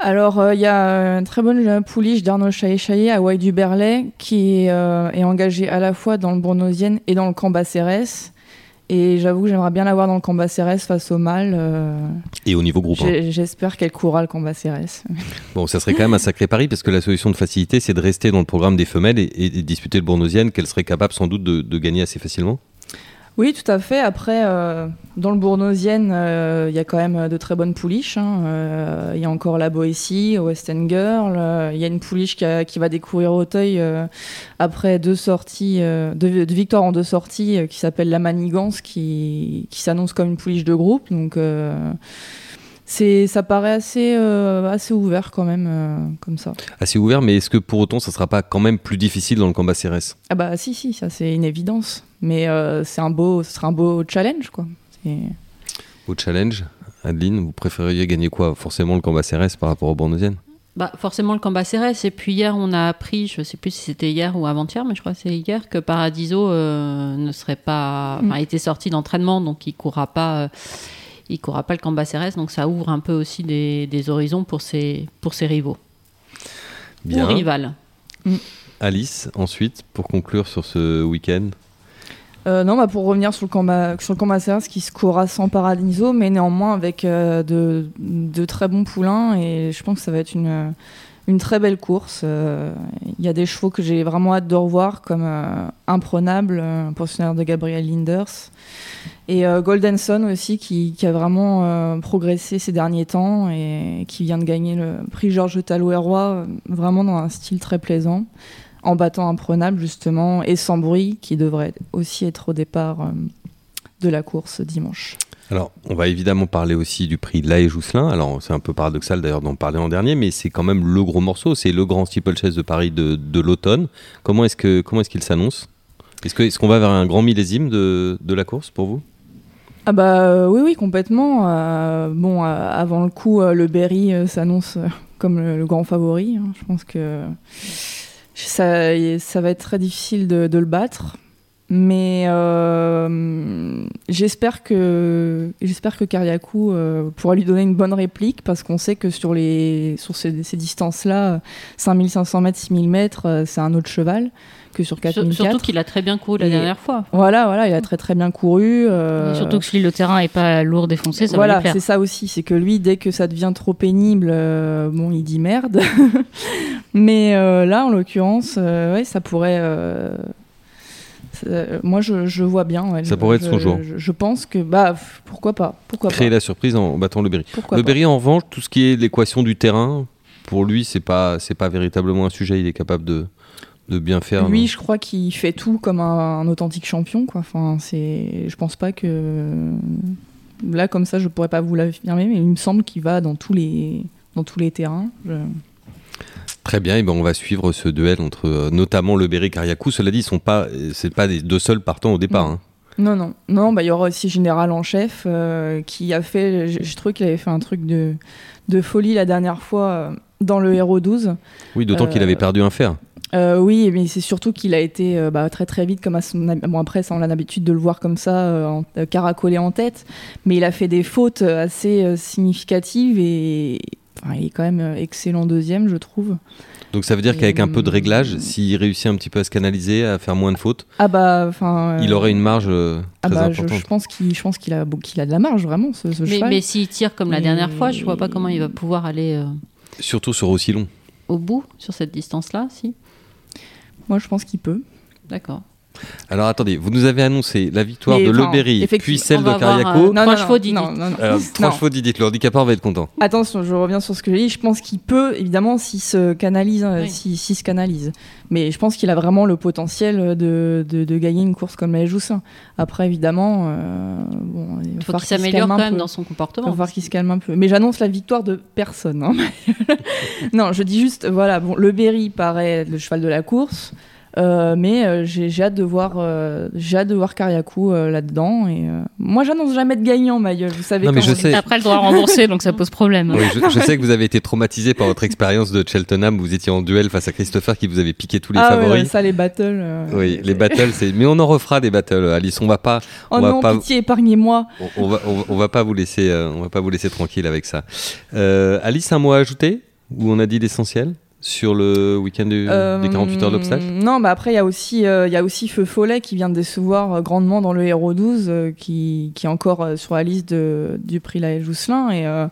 Alors, 0.00 0.38
euh, 0.38 0.54
il 0.54 0.60
y 0.60 0.66
a 0.66 1.18
une 1.18 1.24
très 1.24 1.42
bonne 1.42 1.66
euh, 1.66 1.80
pouliche 1.80 2.22
d'Arnaud 2.22 2.52
Chaillet 2.52 3.10
à 3.10 3.20
Wai 3.20 3.36
du 3.36 3.50
Berlay 3.50 4.06
qui 4.16 4.64
est, 4.64 4.70
euh, 4.70 5.10
engagée 5.24 5.68
à 5.68 5.80
la 5.80 5.92
fois 5.92 6.18
dans 6.18 6.30
le 6.30 6.40
Bournosienne 6.40 7.00
et 7.08 7.16
dans 7.16 7.26
le 7.26 7.32
camp 7.32 7.52
Cérès. 7.64 8.32
Et 8.90 9.18
j'avoue 9.18 9.42
que 9.42 9.48
j'aimerais 9.48 9.70
bien 9.70 9.84
la 9.84 9.92
voir 9.94 10.06
dans 10.06 10.14
le 10.14 10.20
camp 10.20 10.48
Cérès 10.48 10.86
face 10.86 11.10
au 11.10 11.18
mâle. 11.18 11.52
euh, 11.54 12.08
Et 12.46 12.54
au 12.54 12.62
niveau 12.62 12.80
groupe 12.80 12.98
hein. 13.02 13.20
J'espère 13.28 13.76
qu'elle 13.76 13.92
courra 13.92 14.22
le 14.22 14.28
combat 14.28 14.54
Cérès. 14.54 15.04
Bon, 15.54 15.66
ça 15.66 15.78
serait 15.80 15.92
quand 15.92 16.04
même 16.04 16.14
un 16.14 16.18
sacré 16.18 16.46
pari 16.46 16.68
parce 16.68 16.82
que 16.82 16.90
la 16.90 17.00
solution 17.02 17.30
de 17.30 17.36
facilité, 17.36 17.80
c'est 17.80 17.92
de 17.94 18.00
rester 18.00 18.30
dans 18.30 18.38
le 18.38 18.44
programme 18.46 18.76
des 18.76 18.84
femelles 18.86 19.18
et, 19.18 19.30
et 19.36 19.50
de 19.50 19.60
disputer 19.60 19.98
le 19.98 20.04
Bournosienne, 20.04 20.52
qu'elle 20.52 20.66
serait 20.66 20.84
capable 20.84 21.12
sans 21.12 21.26
doute 21.26 21.42
de, 21.42 21.60
de 21.60 21.78
gagner 21.78 22.00
assez 22.02 22.18
facilement. 22.18 22.58
Oui, 23.38 23.52
tout 23.52 23.70
à 23.70 23.78
fait. 23.78 24.00
Après, 24.00 24.42
euh, 24.44 24.88
dans 25.16 25.30
le 25.30 25.36
Bournosienne, 25.38 26.10
euh, 26.12 26.66
il 26.70 26.74
y 26.74 26.80
a 26.80 26.84
quand 26.84 26.96
même 26.96 27.28
de 27.28 27.36
très 27.36 27.54
bonnes 27.54 27.72
pouliches. 27.72 28.16
hein. 28.18 28.42
Euh, 28.44 29.12
Il 29.14 29.20
y 29.20 29.24
a 29.26 29.30
encore 29.30 29.58
la 29.58 29.70
Boétie, 29.70 30.36
West 30.38 30.68
End 30.68 30.88
Girl. 30.88 31.34
euh, 31.36 31.70
Il 31.72 31.78
y 31.78 31.84
a 31.84 31.86
une 31.86 32.00
pouliche 32.00 32.34
qui, 32.34 32.44
a- 32.44 32.64
qui 32.64 32.80
va 32.80 32.88
découvrir 32.88 33.32
Auteuil 33.32 33.78
euh, 33.78 34.06
après 34.58 34.98
deux 34.98 35.14
sorties, 35.14 35.78
euh, 35.80 36.14
deux, 36.16 36.46
deux 36.46 36.54
victoires 36.54 36.82
en 36.82 36.90
deux 36.90 37.04
sorties, 37.04 37.58
euh, 37.58 37.66
qui 37.68 37.78
s'appelle 37.78 38.08
la 38.10 38.18
Manigance, 38.18 38.80
qui, 38.80 39.68
qui 39.70 39.82
s'annonce 39.82 40.12
comme 40.12 40.30
une 40.30 40.36
pouliche 40.36 40.64
de 40.64 40.74
groupe. 40.74 41.08
Donc, 41.12 41.36
euh, 41.36 41.92
c'est, 42.90 43.26
ça 43.26 43.42
paraît 43.42 43.72
assez, 43.72 44.14
euh, 44.16 44.70
assez 44.70 44.94
ouvert 44.94 45.30
quand 45.30 45.44
même, 45.44 45.66
euh, 45.68 46.08
comme 46.20 46.38
ça. 46.38 46.54
Assez 46.80 46.98
ouvert, 46.98 47.20
mais 47.20 47.36
est-ce 47.36 47.50
que 47.50 47.58
pour 47.58 47.80
autant, 47.80 48.00
ça 48.00 48.10
sera 48.10 48.26
pas 48.26 48.40
quand 48.42 48.60
même 48.60 48.78
plus 48.78 48.96
difficile 48.96 49.38
dans 49.38 49.46
le 49.46 49.52
combat 49.52 49.74
CRS 49.74 50.16
Ah 50.30 50.34
bah 50.34 50.56
si, 50.56 50.72
si, 50.72 50.94
ça 50.94 51.10
c'est 51.10 51.34
une 51.34 51.44
évidence. 51.44 52.02
Mais 52.22 52.48
euh, 52.48 52.84
c'est 52.84 53.02
un 53.02 53.10
beau, 53.10 53.42
ce 53.42 53.52
sera 53.52 53.68
un 53.68 53.72
beau 53.72 54.02
challenge, 54.08 54.48
quoi. 54.50 54.66
C'est- 55.04 55.18
Au 56.08 56.14
challenge, 56.16 56.64
Adeline, 57.04 57.40
vous 57.40 57.52
préfériez 57.52 58.06
gagner 58.06 58.28
quoi? 58.30 58.54
Forcément 58.56 58.94
le 58.94 59.02
combat 59.02 59.22
CRS 59.22 59.56
par 59.60 59.68
rapport 59.68 59.88
au 59.90 59.94
Bournosienne 59.94 60.36
Bah, 60.74 60.90
forcément 60.96 61.34
le 61.34 61.38
combat 61.40 61.64
CRS. 61.64 62.04
Et 62.06 62.10
puis 62.10 62.32
hier, 62.32 62.56
on 62.56 62.72
a 62.72 62.88
appris, 62.88 63.26
je 63.26 63.42
sais 63.42 63.56
plus 63.58 63.70
si 63.72 63.82
c'était 63.82 64.10
hier 64.10 64.34
ou 64.36 64.46
avant-hier, 64.46 64.84
mais 64.86 64.94
je 64.94 65.00
crois 65.00 65.12
que 65.12 65.18
c'est 65.22 65.36
hier, 65.36 65.68
que 65.68 65.78
Paradiso 65.78 66.48
euh, 66.50 67.16
ne 67.16 67.32
serait 67.32 67.56
pas. 67.56 68.20
Enfin, 68.24 68.38
Mm. 68.38 68.42
était 68.42 68.58
sorti 68.58 68.88
d'entraînement, 68.90 69.40
donc 69.42 69.66
il 69.66 69.74
courra 69.74 70.06
pas. 70.06 70.48
Il 71.28 71.38
courra 71.38 71.62
pas 71.62 71.74
le 71.74 71.80
combat 71.80 72.04
CRS, 72.04 72.36
donc 72.36 72.50
ça 72.50 72.68
ouvre 72.68 72.88
un 72.88 73.00
peu 73.00 73.12
aussi 73.12 73.42
des, 73.42 73.86
des 73.86 74.10
horizons 74.10 74.44
pour 74.44 74.60
ses, 74.60 75.06
pour 75.20 75.34
ses 75.34 75.46
rivaux. 75.46 75.76
Bien. 77.04 77.24
Ou 77.24 77.28
rivales. 77.28 77.72
Alice, 78.80 79.30
ensuite, 79.34 79.82
pour 79.92 80.06
conclure 80.06 80.46
sur 80.46 80.64
ce 80.64 81.02
week-end. 81.02 81.50
Euh, 82.46 82.64
non, 82.64 82.76
bah 82.76 82.86
pour 82.86 83.04
revenir 83.04 83.34
sur 83.34 83.46
le 83.46 83.50
combat, 83.50 83.96
sur 83.98 84.14
le 84.14 84.18
combat 84.18 84.40
Serres, 84.40 84.62
qui 84.62 84.80
se 84.80 84.92
courra 84.92 85.26
sans 85.26 85.48
Paradiso, 85.48 86.12
mais 86.12 86.30
néanmoins 86.30 86.72
avec 86.72 87.04
euh, 87.04 87.42
de, 87.42 87.90
de 87.98 88.44
très 88.44 88.68
bons 88.68 88.84
poulains, 88.84 89.36
et 89.36 89.72
je 89.72 89.82
pense 89.82 89.98
que 89.98 90.04
ça 90.04 90.12
va 90.12 90.18
être 90.18 90.34
une, 90.34 90.72
une 91.28 91.38
très 91.38 91.58
belle 91.58 91.76
course. 91.76 92.22
Euh, 92.24 92.74
Il 93.18 93.24
y 93.24 93.28
a 93.28 93.34
des 93.34 93.44
chevaux 93.44 93.68
que 93.68 93.82
j'ai 93.82 94.02
vraiment 94.02 94.34
hâte 94.34 94.48
de 94.48 94.54
revoir, 94.54 95.02
comme 95.02 95.22
euh, 95.22 95.68
Imprenable, 95.86 96.58
euh, 96.60 96.88
un 96.88 96.92
pensionnaire 96.94 97.34
de 97.34 97.42
Gabriel 97.42 97.86
Linders, 97.86 98.50
et 99.28 99.44
Golden 99.62 99.98
Sun 99.98 100.24
aussi, 100.24 100.56
qui, 100.56 100.96
a 101.02 101.12
vraiment 101.12 102.00
progressé 102.00 102.58
ces 102.58 102.72
derniers 102.72 103.04
temps, 103.04 103.50
et 103.50 104.06
qui 104.08 104.24
vient 104.24 104.38
de 104.38 104.44
gagner 104.44 104.74
le 104.74 105.00
prix 105.12 105.30
Georges 105.30 105.62
Talouet-Roi, 105.62 106.20
euh, 106.20 106.46
vraiment 106.66 107.04
dans 107.04 107.16
un 107.16 107.28
style 107.28 107.60
très 107.60 107.78
plaisant 107.78 108.24
en 108.82 108.96
battant 108.96 109.28
imprenable 109.28 109.78
justement 109.80 110.42
et 110.44 110.56
sans 110.56 110.78
bruit 110.78 111.18
qui 111.20 111.36
devrait 111.36 111.74
aussi 111.92 112.24
être 112.24 112.50
au 112.50 112.52
départ 112.54 113.12
de 114.00 114.08
la 114.08 114.22
course 114.22 114.62
dimanche. 114.62 115.18
Alors, 115.50 115.72
on 115.88 115.94
va 115.94 116.08
évidemment 116.08 116.46
parler 116.46 116.74
aussi 116.74 117.06
du 117.06 117.16
prix 117.16 117.40
La 117.40 117.58
et 117.58 117.68
Jousselin. 117.68 118.08
Alors, 118.08 118.42
c'est 118.42 118.52
un 118.52 118.60
peu 118.60 118.74
paradoxal 118.74 119.22
d'ailleurs 119.22 119.40
d'en 119.40 119.54
parler 119.54 119.78
en 119.78 119.88
dernier, 119.88 120.14
mais 120.14 120.30
c'est 120.30 120.50
quand 120.50 120.62
même 120.62 120.86
le 120.86 121.02
gros 121.02 121.20
morceau. 121.20 121.54
C'est 121.54 121.72
le 121.72 121.86
grand 121.86 122.04
steeplechase 122.04 122.54
de 122.54 122.62
Paris 122.62 122.90
de, 122.90 123.40
l'automne. 123.40 123.88
Comment 124.22 124.44
est-ce 124.44 124.56
qu'il 124.56 125.22
s'annonce? 125.22 125.68
Est-ce 126.22 126.58
qu'on 126.58 126.68
va 126.68 126.78
vers 126.78 126.90
un 126.90 127.06
grand 127.06 127.22
millésime 127.22 127.70
de, 127.70 128.34
la 128.34 128.44
course 128.44 128.70
pour 128.70 128.86
vous? 128.86 129.02
Ah 129.86 129.92
bah 129.92 130.20
euh, 130.20 130.48
oui 130.48 130.60
oui 130.62 130.74
complètement. 130.74 131.48
Euh, 131.48 132.10
bon 132.12 132.44
euh, 132.44 132.70
avant 132.70 133.04
le 133.04 133.08
coup 133.08 133.40
le 133.40 133.66
Berry 133.68 134.12
s'annonce 134.28 134.76
comme 135.16 135.40
le, 135.40 135.64
grand 135.64 135.82
favori. 135.82 136.36
hein. 136.36 136.52
Je 136.60 136.64
pense 136.66 136.84
que 136.84 137.22
ça, 138.34 139.40
va 139.40 139.50
être 139.50 139.60
très 139.60 139.78
difficile 139.78 140.28
de 140.28 140.58
le 140.58 140.66
battre. 140.66 141.16
Mais 141.70 142.24
euh, 142.28 143.84
j'espère 144.08 144.62
que 144.62 145.50
j'espère 145.60 145.98
que 145.98 146.04
Kariakou 146.06 146.72
euh, 146.72 147.10
pourra 147.14 147.34
lui 147.34 147.44
donner 147.44 147.60
une 147.60 147.74
bonne 147.74 147.92
réplique 147.92 148.40
parce 148.42 148.62
qu'on 148.62 148.78
sait 148.78 148.96
que 148.96 149.10
sur 149.10 149.34
les 149.34 149.96
sur 149.98 150.16
ces, 150.16 150.42
ces 150.44 150.56
distances-là, 150.56 151.40
5500 151.76 152.40
mètres, 152.40 152.58
6000 152.58 152.88
mètres, 152.88 153.26
euh, 153.26 153.42
c'est 153.46 153.60
un 153.60 153.74
autre 153.74 153.90
cheval 153.90 154.30
que 154.72 154.82
sur 154.82 154.96
Sur- 154.96 155.02
4004. 155.02 155.34
surtout 155.50 155.58
qu'il 155.64 155.76
a 155.76 155.84
très 155.84 156.00
bien 156.00 156.16
couru 156.16 156.38
la 156.38 156.46
Et- 156.46 156.50
dernière 156.50 156.78
fois. 156.78 157.04
Voilà, 157.12 157.44
voilà, 157.46 157.68
il 157.68 157.74
a 157.74 157.82
très 157.82 157.98
très 157.98 158.14
bien 158.14 158.30
couru. 158.30 158.86
euh, 158.88 159.32
Et 159.32 159.36
surtout 159.36 159.58
que 159.58 159.64
si 159.66 159.80
le 159.80 159.92
terrain 159.92 160.20
est 160.20 160.28
pas 160.32 160.62
lourd 160.62 160.88
défoncé, 160.88 161.26
ça 161.26 161.32
va 161.32 161.36
voilà, 161.36 161.54
lui 161.56 161.60
plaire. 161.62 161.72
c'est 161.74 161.80
ça 161.80 161.98
aussi, 161.98 162.28
c'est 162.28 162.42
que 162.42 162.54
lui, 162.54 162.78
dès 162.80 162.96
que 162.96 163.10
ça 163.10 163.26
devient 163.26 163.52
trop 163.54 163.74
pénible, 163.74 164.28
bon, 164.90 165.10
il 165.10 165.22
dit 165.22 165.38
merde. 165.38 165.80
Mais 166.94 167.34
là, 167.66 167.84
en 167.84 167.90
l'occurrence, 167.90 168.56
ouais, 168.56 169.02
ça 169.04 169.20
pourrait. 169.20 169.60
Euh, 171.46 171.78
moi, 171.82 172.00
je, 172.00 172.26
je 172.26 172.44
vois 172.44 172.64
bien. 172.64 172.90
ouais, 172.92 173.04
Ça 173.04 173.16
pourrait 173.16 173.36
être 173.36 173.44
son 173.44 173.58
jour. 173.58 173.78
Je, 173.82 173.96
je 173.98 174.12
pense 174.12 174.46
que, 174.46 174.58
bah, 174.58 174.94
pourquoi 175.24 175.52
pas 175.52 175.74
Pourquoi 175.88 176.10
Créer 176.10 176.28
pas 176.28 176.34
la 176.34 176.40
surprise 176.40 176.74
en 176.76 176.98
battant 176.98 177.22
le 177.22 177.28
Berry. 177.28 177.44
Pourquoi 177.52 177.76
le 177.76 177.82
Berry, 177.82 178.04
en 178.04 178.16
revanche, 178.16 178.42
tout 178.50 178.60
ce 178.60 178.68
qui 178.68 178.84
est 178.84 178.96
l'équation 178.96 179.42
du 179.42 179.56
terrain, 179.56 180.06
pour 180.44 180.64
lui, 180.64 180.84
c'est 180.84 181.00
pas 181.00 181.38
c'est 181.38 181.54
pas 181.54 181.68
véritablement 181.68 182.26
un 182.26 182.30
sujet. 182.30 182.60
Il 182.60 182.66
est 182.66 182.72
capable 182.72 183.04
de 183.04 183.26
de 183.88 183.98
bien 183.98 184.20
faire. 184.20 184.48
Lui, 184.48 184.60
non 184.62 184.66
je 184.66 184.76
crois 184.76 184.98
qu'il 184.98 185.32
fait 185.32 185.52
tout 185.52 185.78
comme 185.78 186.00
un, 186.00 186.40
un 186.40 186.48
authentique 186.48 186.84
champion, 186.86 187.24
quoi. 187.26 187.40
Enfin, 187.40 187.76
c'est, 187.80 188.44
je 188.48 188.56
pense 188.56 188.76
pas 188.76 188.92
que 188.92 189.72
là, 190.70 190.88
comme 190.88 191.04
ça, 191.04 191.18
je 191.18 191.28
pourrais 191.28 191.48
pas 191.48 191.60
vous 191.60 191.74
l'affirmer, 191.74 192.26
mais 192.26 192.36
il 192.36 192.44
me 192.44 192.56
semble 192.56 192.82
qu'il 192.84 193.02
va 193.02 193.20
dans 193.20 193.34
tous 193.34 193.52
les 193.52 194.04
dans 194.36 194.44
tous 194.44 194.58
les 194.58 194.70
terrains. 194.70 195.08
Je- 195.26 195.32
Très 196.68 196.80
bien, 196.80 196.98
et 196.98 197.02
ben 197.02 197.14
on 197.14 197.22
va 197.22 197.32
suivre 197.32 197.72
ce 197.72 197.88
duel 197.88 198.20
entre 198.20 198.46
euh, 198.46 198.68
notamment 198.70 199.16
le 199.16 199.26
Berry 199.26 199.46
et 199.46 199.50
Kariakou. 199.50 199.90
Cela 199.90 200.10
dit, 200.10 200.18
ils 200.18 200.22
sont 200.22 200.38
pas, 200.38 200.64
euh, 200.66 200.90
c'est 200.92 201.14
pas 201.14 201.26
les 201.26 201.40
deux 201.40 201.58
seuls 201.58 201.80
partants 201.80 202.12
au 202.12 202.18
départ. 202.18 202.46
Non. 202.46 202.52
hein. 202.52 202.58
Non, 202.98 203.16
non, 203.16 203.32
non, 203.48 203.72
bah 203.72 203.82
il 203.82 203.86
y 203.86 203.90
aura 203.90 204.08
aussi 204.08 204.28
Général 204.28 204.70
en 204.70 204.82
chef 204.82 205.22
euh, 205.24 205.80
qui 205.80 206.12
a 206.12 206.20
fait, 206.20 206.68
je, 206.68 206.82
je 206.82 206.96
trouve 206.96 207.14
qu'il 207.14 207.26
avait 207.26 207.38
fait 207.38 207.48
un 207.48 207.58
truc 207.58 207.86
de, 207.86 208.12
de 208.68 208.82
folie 208.82 209.14
la 209.14 209.24
dernière 209.24 209.62
fois 209.62 210.12
dans 210.42 210.58
le 210.60 210.74
Héros 210.74 211.00
12. 211.00 211.36
Oui, 211.74 211.86
d'autant 211.86 212.06
qu'il 212.06 212.22
avait 212.22 212.36
perdu 212.36 212.60
un 212.60 212.68
fer. 212.68 212.96
Euh, 213.34 213.58
oui, 213.58 213.90
mais 213.90 214.06
c'est 214.06 214.20
surtout 214.20 214.52
qu'il 214.52 214.74
a 214.74 214.80
été 214.80 215.18
euh, 215.18 215.30
bah, 215.30 215.48
très 215.48 215.64
très 215.64 215.86
vite, 215.86 216.02
comme 216.02 216.16
à 216.16 216.20
son 216.20 216.38
bon 216.38 216.78
après 216.78 217.02
ça 217.02 217.14
on 217.14 217.22
a 217.22 217.26
l'habitude 217.26 217.64
de 217.64 217.72
le 217.72 217.78
voir 217.78 217.98
comme 217.98 218.16
ça, 218.18 218.34
euh, 218.36 218.66
en- 218.66 218.84
caracolé 219.06 219.56
en 219.56 219.70
tête, 219.70 220.04
mais 220.44 220.56
il 220.56 220.64
a 220.64 220.70
fait 220.72 220.88
des 220.88 221.02
fautes 221.02 221.40
assez 221.42 222.14
significatives 222.16 223.18
et 223.18 223.80
enfin, 224.22 224.34
il 224.34 224.46
est 224.46 224.50
quand 224.50 224.62
même 224.62 224.80
euh, 224.80 224.94
excellent 224.96 225.46
deuxième, 225.46 225.88
je 225.88 225.96
trouve. 225.96 226.36
Donc 226.92 227.04
ça 227.04 227.14
veut 227.16 227.22
dire 227.22 227.36
qu'avec 227.36 227.60
un 227.60 227.68
peu 227.68 227.82
de 227.82 227.88
hum, 227.88 227.94
réglage, 227.94 228.38
s'il 228.38 228.74
réussit 228.76 229.06
un 229.06 229.16
petit 229.16 229.28
peu 229.28 229.40
à 229.40 229.44
se 229.44 229.50
canaliser, 229.50 230.04
à 230.06 230.18
faire 230.18 230.34
moins 230.34 230.52
de 230.52 230.56
fautes, 230.58 230.86
Ah 230.98 231.06
bah 231.08 231.44
enfin. 231.48 231.98
il 232.00 232.10
euh, 232.12 232.14
aurait 232.16 232.30
une 232.30 232.40
marge 232.40 232.66
euh, 232.68 233.02
Ah 233.22 233.28
très 233.28 233.34
bah, 233.38 233.52
je, 233.52 233.60
importante. 233.60 233.78
je 233.80 233.86
pense 233.86 234.06
qu'il, 234.06 234.34
je 234.34 234.42
pense 234.42 234.56
qu'il 234.58 234.72
a, 234.72 234.86
qu'il 235.02 235.20
a 235.20 235.26
de 235.26 235.30
la 235.30 235.38
marge 235.38 235.64
vraiment 235.64 235.92
ce, 235.92 236.10
ce 236.12 236.22
Mais, 236.22 236.28
cheval. 236.36 236.48
mais 236.48 236.60
s'il 236.62 236.88
tire 236.88 237.14
comme 237.14 237.30
la 237.30 237.40
dernière 237.42 237.70
fois, 237.70 237.90
je 237.90 238.02
vois 238.04 238.16
pas 238.16 238.28
comment 238.28 238.48
il 238.48 238.58
va 238.60 238.68
pouvoir 238.70 239.04
aller 239.04 239.34
euh, 239.34 239.44
Surtout 240.00 240.32
sur 240.32 240.48
aussi 240.48 240.72
long. 240.72 240.86
au 241.28 241.36
bout 241.38 241.64
sur 241.76 241.92
cette 241.92 242.10
distance-là, 242.12 242.68
si. 242.70 242.94
Moi 244.08 244.18
je 244.18 244.26
pense 244.28 244.44
qu'il 244.44 244.58
peut. 244.60 244.82
D'accord. 245.28 245.60
Alors 246.30 246.46
attendez, 246.48 246.76
vous 246.76 246.90
nous 246.90 247.04
avez 247.04 247.22
annoncé 247.22 247.70
la 247.72 247.84
victoire 247.84 248.18
Mais, 248.18 248.26
de 248.26 248.30
enfin, 248.30 248.46
Leberry, 248.46 248.86
puis 248.98 249.18
celle 249.18 249.38
de 249.38 249.42
voir, 249.44 249.58
Cariaco. 249.58 249.88
euh, 249.98 250.12
Non, 250.12 250.22
Trois 250.22 250.26
non, 250.26 250.36
chevaux, 250.36 250.52
non, 250.54 250.58
Didit. 250.58 250.72
non, 250.74 250.90
non, 250.92 251.10
non. 251.10 251.16
Alors, 251.20 251.40
trois 251.54 251.70
chevaux 251.72 251.88
dites, 251.88 252.18
le 252.18 252.26
handicapeur 252.26 252.64
va 252.64 252.72
être 252.72 252.80
content. 252.80 253.08
Attention, 253.20 253.62
je 253.62 253.74
reviens 253.74 254.00
sur 254.00 254.14
ce 254.14 254.22
que 254.22 254.30
j'ai 254.30 254.38
dit. 254.38 254.48
Je 254.48 254.58
pense 254.58 254.80
qu'il 254.80 254.98
peut, 254.98 255.34
évidemment, 255.36 255.78
s'il 255.78 256.00
se 256.00 256.32
canalise, 256.34 256.84
euh, 256.84 257.02
Oui. 257.02 257.10
s'il 257.10 257.56
se 257.56 257.62
canalise. 257.62 258.12
Mais 258.50 258.70
je 258.70 258.78
pense 258.78 258.96
qu'il 258.96 259.10
a 259.10 259.14
vraiment 259.14 259.44
le 259.46 259.56
potentiel 259.56 260.36
de, 260.36 260.84
de, 260.88 261.04
de 261.04 261.18
gagner 261.18 261.42
une 261.42 261.54
course 261.54 261.76
comme 261.76 261.92
la 261.92 262.06
Joussin. 262.06 262.42
Après, 262.78 263.06
évidemment, 263.06 263.66
euh, 263.68 264.16
bon, 264.30 264.78
il 264.82 264.94
Il 264.96 265.04
faut 265.04 265.12
qu'il 265.14 265.26
s'améliore 265.26 265.68
quand 265.68 265.76
même 265.76 265.94
peu. 265.94 265.98
dans 265.98 266.06
son 266.06 266.22
Il 266.22 266.24
va 266.24 266.28
comportement. 266.28 266.70
falloir 266.70 266.90
qu'il 266.90 267.02
se 267.02 267.10
calme 267.10 267.30
un 267.30 267.38
peu. 267.38 267.54
Mais 267.56 267.68
j'annonce 267.68 267.98
la 268.00 268.08
victoire 268.08 268.42
de 268.42 268.60
personne. 268.74 269.22
hein. 269.22 269.32
non, 270.52 270.72
je 270.72 270.82
dis 270.82 271.00
juste, 271.00 271.26
voilà, 271.28 271.60
bon, 271.60 271.74
le 271.76 271.92
Berry 271.92 272.30
paraît 272.30 272.84
le 272.84 272.98
cheval 272.98 273.20
de 273.20 273.28
la 273.28 273.42
course. 273.42 273.92
Euh, 274.38 274.76
mais 274.78 275.04
euh, 275.04 275.24
j'ai 275.24 275.48
j'ai 275.50 275.64
hâte 275.64 275.74
de 275.74 275.82
voir, 275.82 276.12
euh, 276.16 276.68
j'ai 276.74 276.96
hâte 276.98 277.08
de 277.08 277.14
voir 277.14 277.34
Kariakou 277.34 277.92
euh, 277.92 278.10
là-dedans. 278.10 278.68
Et 278.68 278.88
euh, 278.88 279.02
moi, 279.18 279.42
j'annonce 279.44 279.74
jamais 279.74 279.96
de 279.96 280.02
gagnant, 280.02 280.38
Mailleul. 280.38 280.70
Vous 280.70 280.82
savez. 280.82 281.06
Non, 281.06 281.12
mais 281.12 281.20
je 281.22 281.34
sais. 281.34 281.52
Après, 281.54 281.76
elle 281.76 281.82
doit 281.82 281.96
rembourser, 281.96 282.46
donc 282.46 282.62
ça 282.62 282.72
pose 282.72 282.88
problème. 282.90 283.32
Oui, 283.36 283.42
je, 283.54 283.60
je 283.68 283.80
sais 283.80 283.96
que 283.96 284.02
vous 284.02 284.10
avez 284.10 284.24
été 284.24 284.40
traumatisé 284.40 284.94
par 284.94 285.06
votre 285.08 285.24
expérience 285.24 285.72
de 285.72 285.82
Cheltenham. 285.86 286.36
où 286.38 286.42
Vous 286.42 286.54
étiez 286.54 286.70
en 286.72 286.82
duel 286.82 287.10
face 287.10 287.28
à 287.28 287.32
Christopher 287.32 287.76
qui 287.76 287.86
vous 287.88 287.98
avait 287.98 288.12
piqué 288.12 288.38
tous 288.40 288.52
les 288.52 288.60
ah 288.62 288.70
favoris. 288.70 289.02
ouais, 289.02 289.08
ça, 289.08 289.20
les 289.22 289.32
battles. 289.32 289.62
euh, 289.64 290.06
Oui, 290.14 290.40
les 290.42 290.54
battles, 290.54 290.90
c'est. 290.92 291.12
Mais 291.12 291.26
on 291.26 291.38
en 291.38 291.46
refera 291.46 291.80
des 291.80 291.90
battles, 291.90 292.28
Alice. 292.28 292.60
On 292.60 292.66
va 292.66 292.78
pas, 292.78 293.00
Oh 293.30 293.36
on 293.36 293.40
va 293.40 293.48
non, 293.50 293.60
pas- 293.60 293.74
pitié, 293.74 293.96
épargnez-moi. 293.98 294.66
on, 294.96 295.04
on 295.04 295.08
va, 295.08 295.20
on, 295.26 295.34
va- 295.34 295.44
on 295.48 295.56
va 295.56 295.68
pas 295.68 295.82
vous 295.82 295.94
laisser, 295.94 296.30
euh, 296.30 296.50
on 296.54 296.62
va 296.62 296.68
pas 296.68 296.80
vous 296.80 296.90
laisser 296.90 297.10
tranquille 297.10 297.46
avec 297.46 297.64
ça. 297.64 297.84
Euh, 298.34 298.78
Alice, 298.82 299.10
un 299.12 299.18
mot 299.18 299.32
à 299.32 299.38
ajouter? 299.38 299.80
Ou 300.16 300.30
on 300.32 300.38
a 300.38 300.46
dit 300.46 300.58
l'essentiel? 300.58 301.14
Sur 301.48 301.74
le 301.74 302.16
week-end 302.18 302.46
du- 302.46 302.66
Euh, 302.68 303.00
des 303.00 303.08
48 303.08 303.42
heures 303.42 303.50
d'obstacle 303.50 303.84
Non, 304.02 304.20
bah 304.20 304.30
après, 304.30 304.52
il 304.52 304.54
y, 304.54 304.58
a 304.58 304.64
aussi, 304.64 305.06
euh, 305.06 305.26
il 305.26 305.32
y 305.32 305.36
a 305.36 305.42
aussi 305.42 305.66
Feu 305.68 305.84
Follet 305.84 306.20
qui 306.20 306.36
vient 306.36 306.48
de 306.48 306.54
décevoir 306.54 307.12
euh, 307.14 307.20
grandement 307.22 307.60
dans 307.62 307.72
le 307.72 307.82
Héros 307.84 308.14
12, 308.14 308.46
euh, 308.48 308.70
qui, 308.76 309.32
qui 309.34 309.46
est 309.46 309.48
encore 309.48 309.82
euh, 309.82 309.96
sur 309.96 310.14
la 310.14 310.22
liste 310.24 310.48
de- 310.50 311.00
du 311.02 311.20
prix 311.20 311.38
La 311.38 311.60
Jousselin. 311.60 312.10
Et 312.10 312.26
euh, 312.26 312.46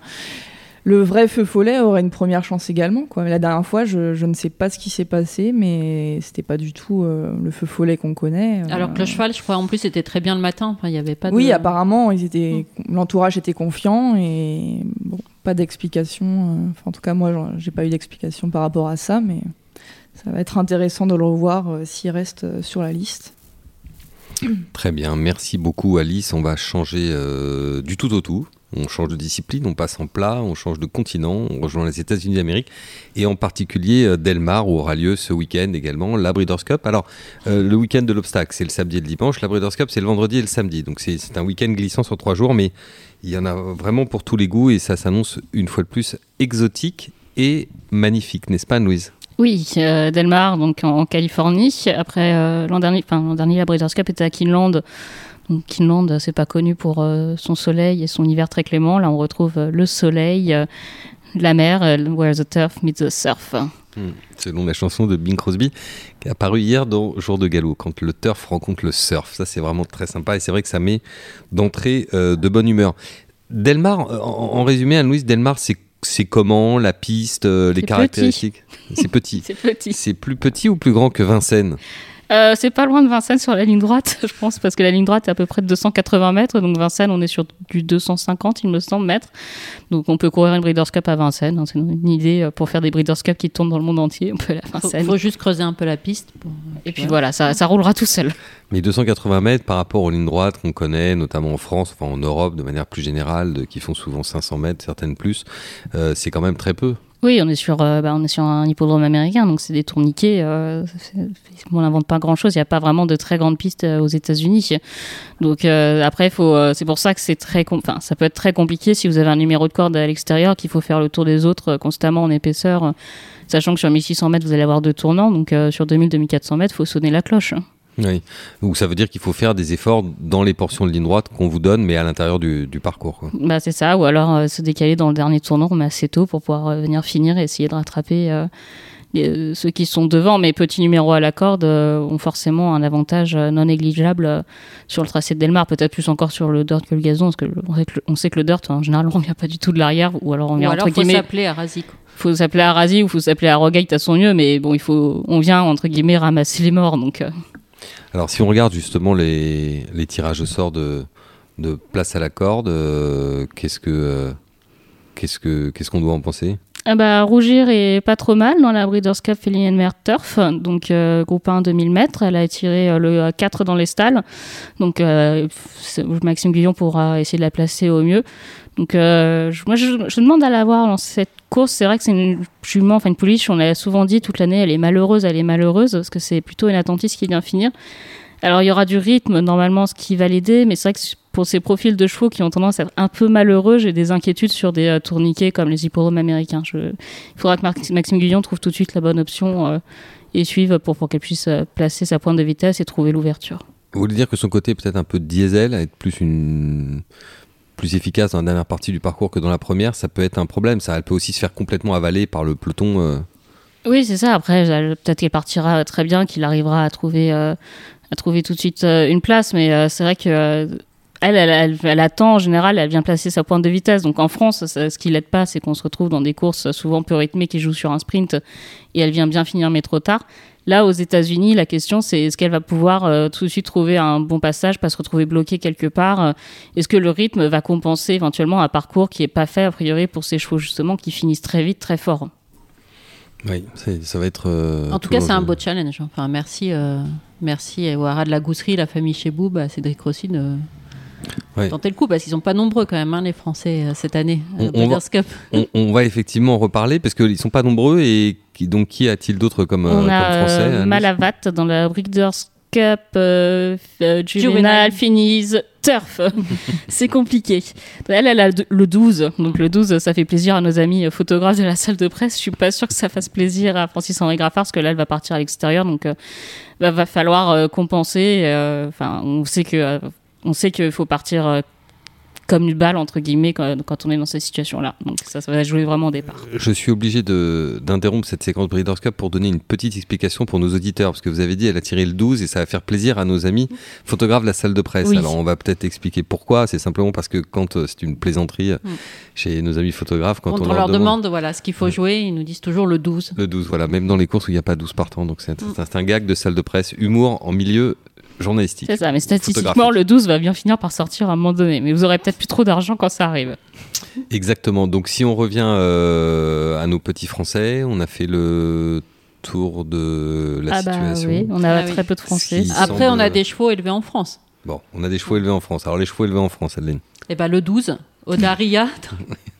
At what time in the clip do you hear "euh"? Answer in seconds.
7.03-7.33, 8.63-8.73, 16.27-16.89, 21.71-21.85, 22.43-22.63, 34.05-34.17, 37.47-37.63, 49.77-50.11, 52.35-52.67, 56.99-57.35, 59.59-59.71, 60.53-60.67, 61.83-61.97, 72.13-72.37, 74.11-74.19, 77.47-77.73, 82.33-82.55, 92.43-92.51, 105.95-106.13, 107.83-108.03, 110.43-110.85, 113.83-113.99, 134.35-134.47, 136.69-136.81, 138.31-138.47, 139.29-139.55, 141.65-142.01, 143.35-143.51, 144.27-144.43, 157.23-157.31, 162.69-163.45, 163.45-163.47, 170.93-171.25, 178.95-179.53, 194.89-195.01, 199.67-199.79, 213.01-213.19, 217.33-217.55, 218.85-219.07, 233.05-233.29, 236.21-236.33, 244.49-244.91, 259.87-259.93, 260.63-260.87, 263.17-263.77, 297.77-297.87, 298.73-298.79, 315.65-316.83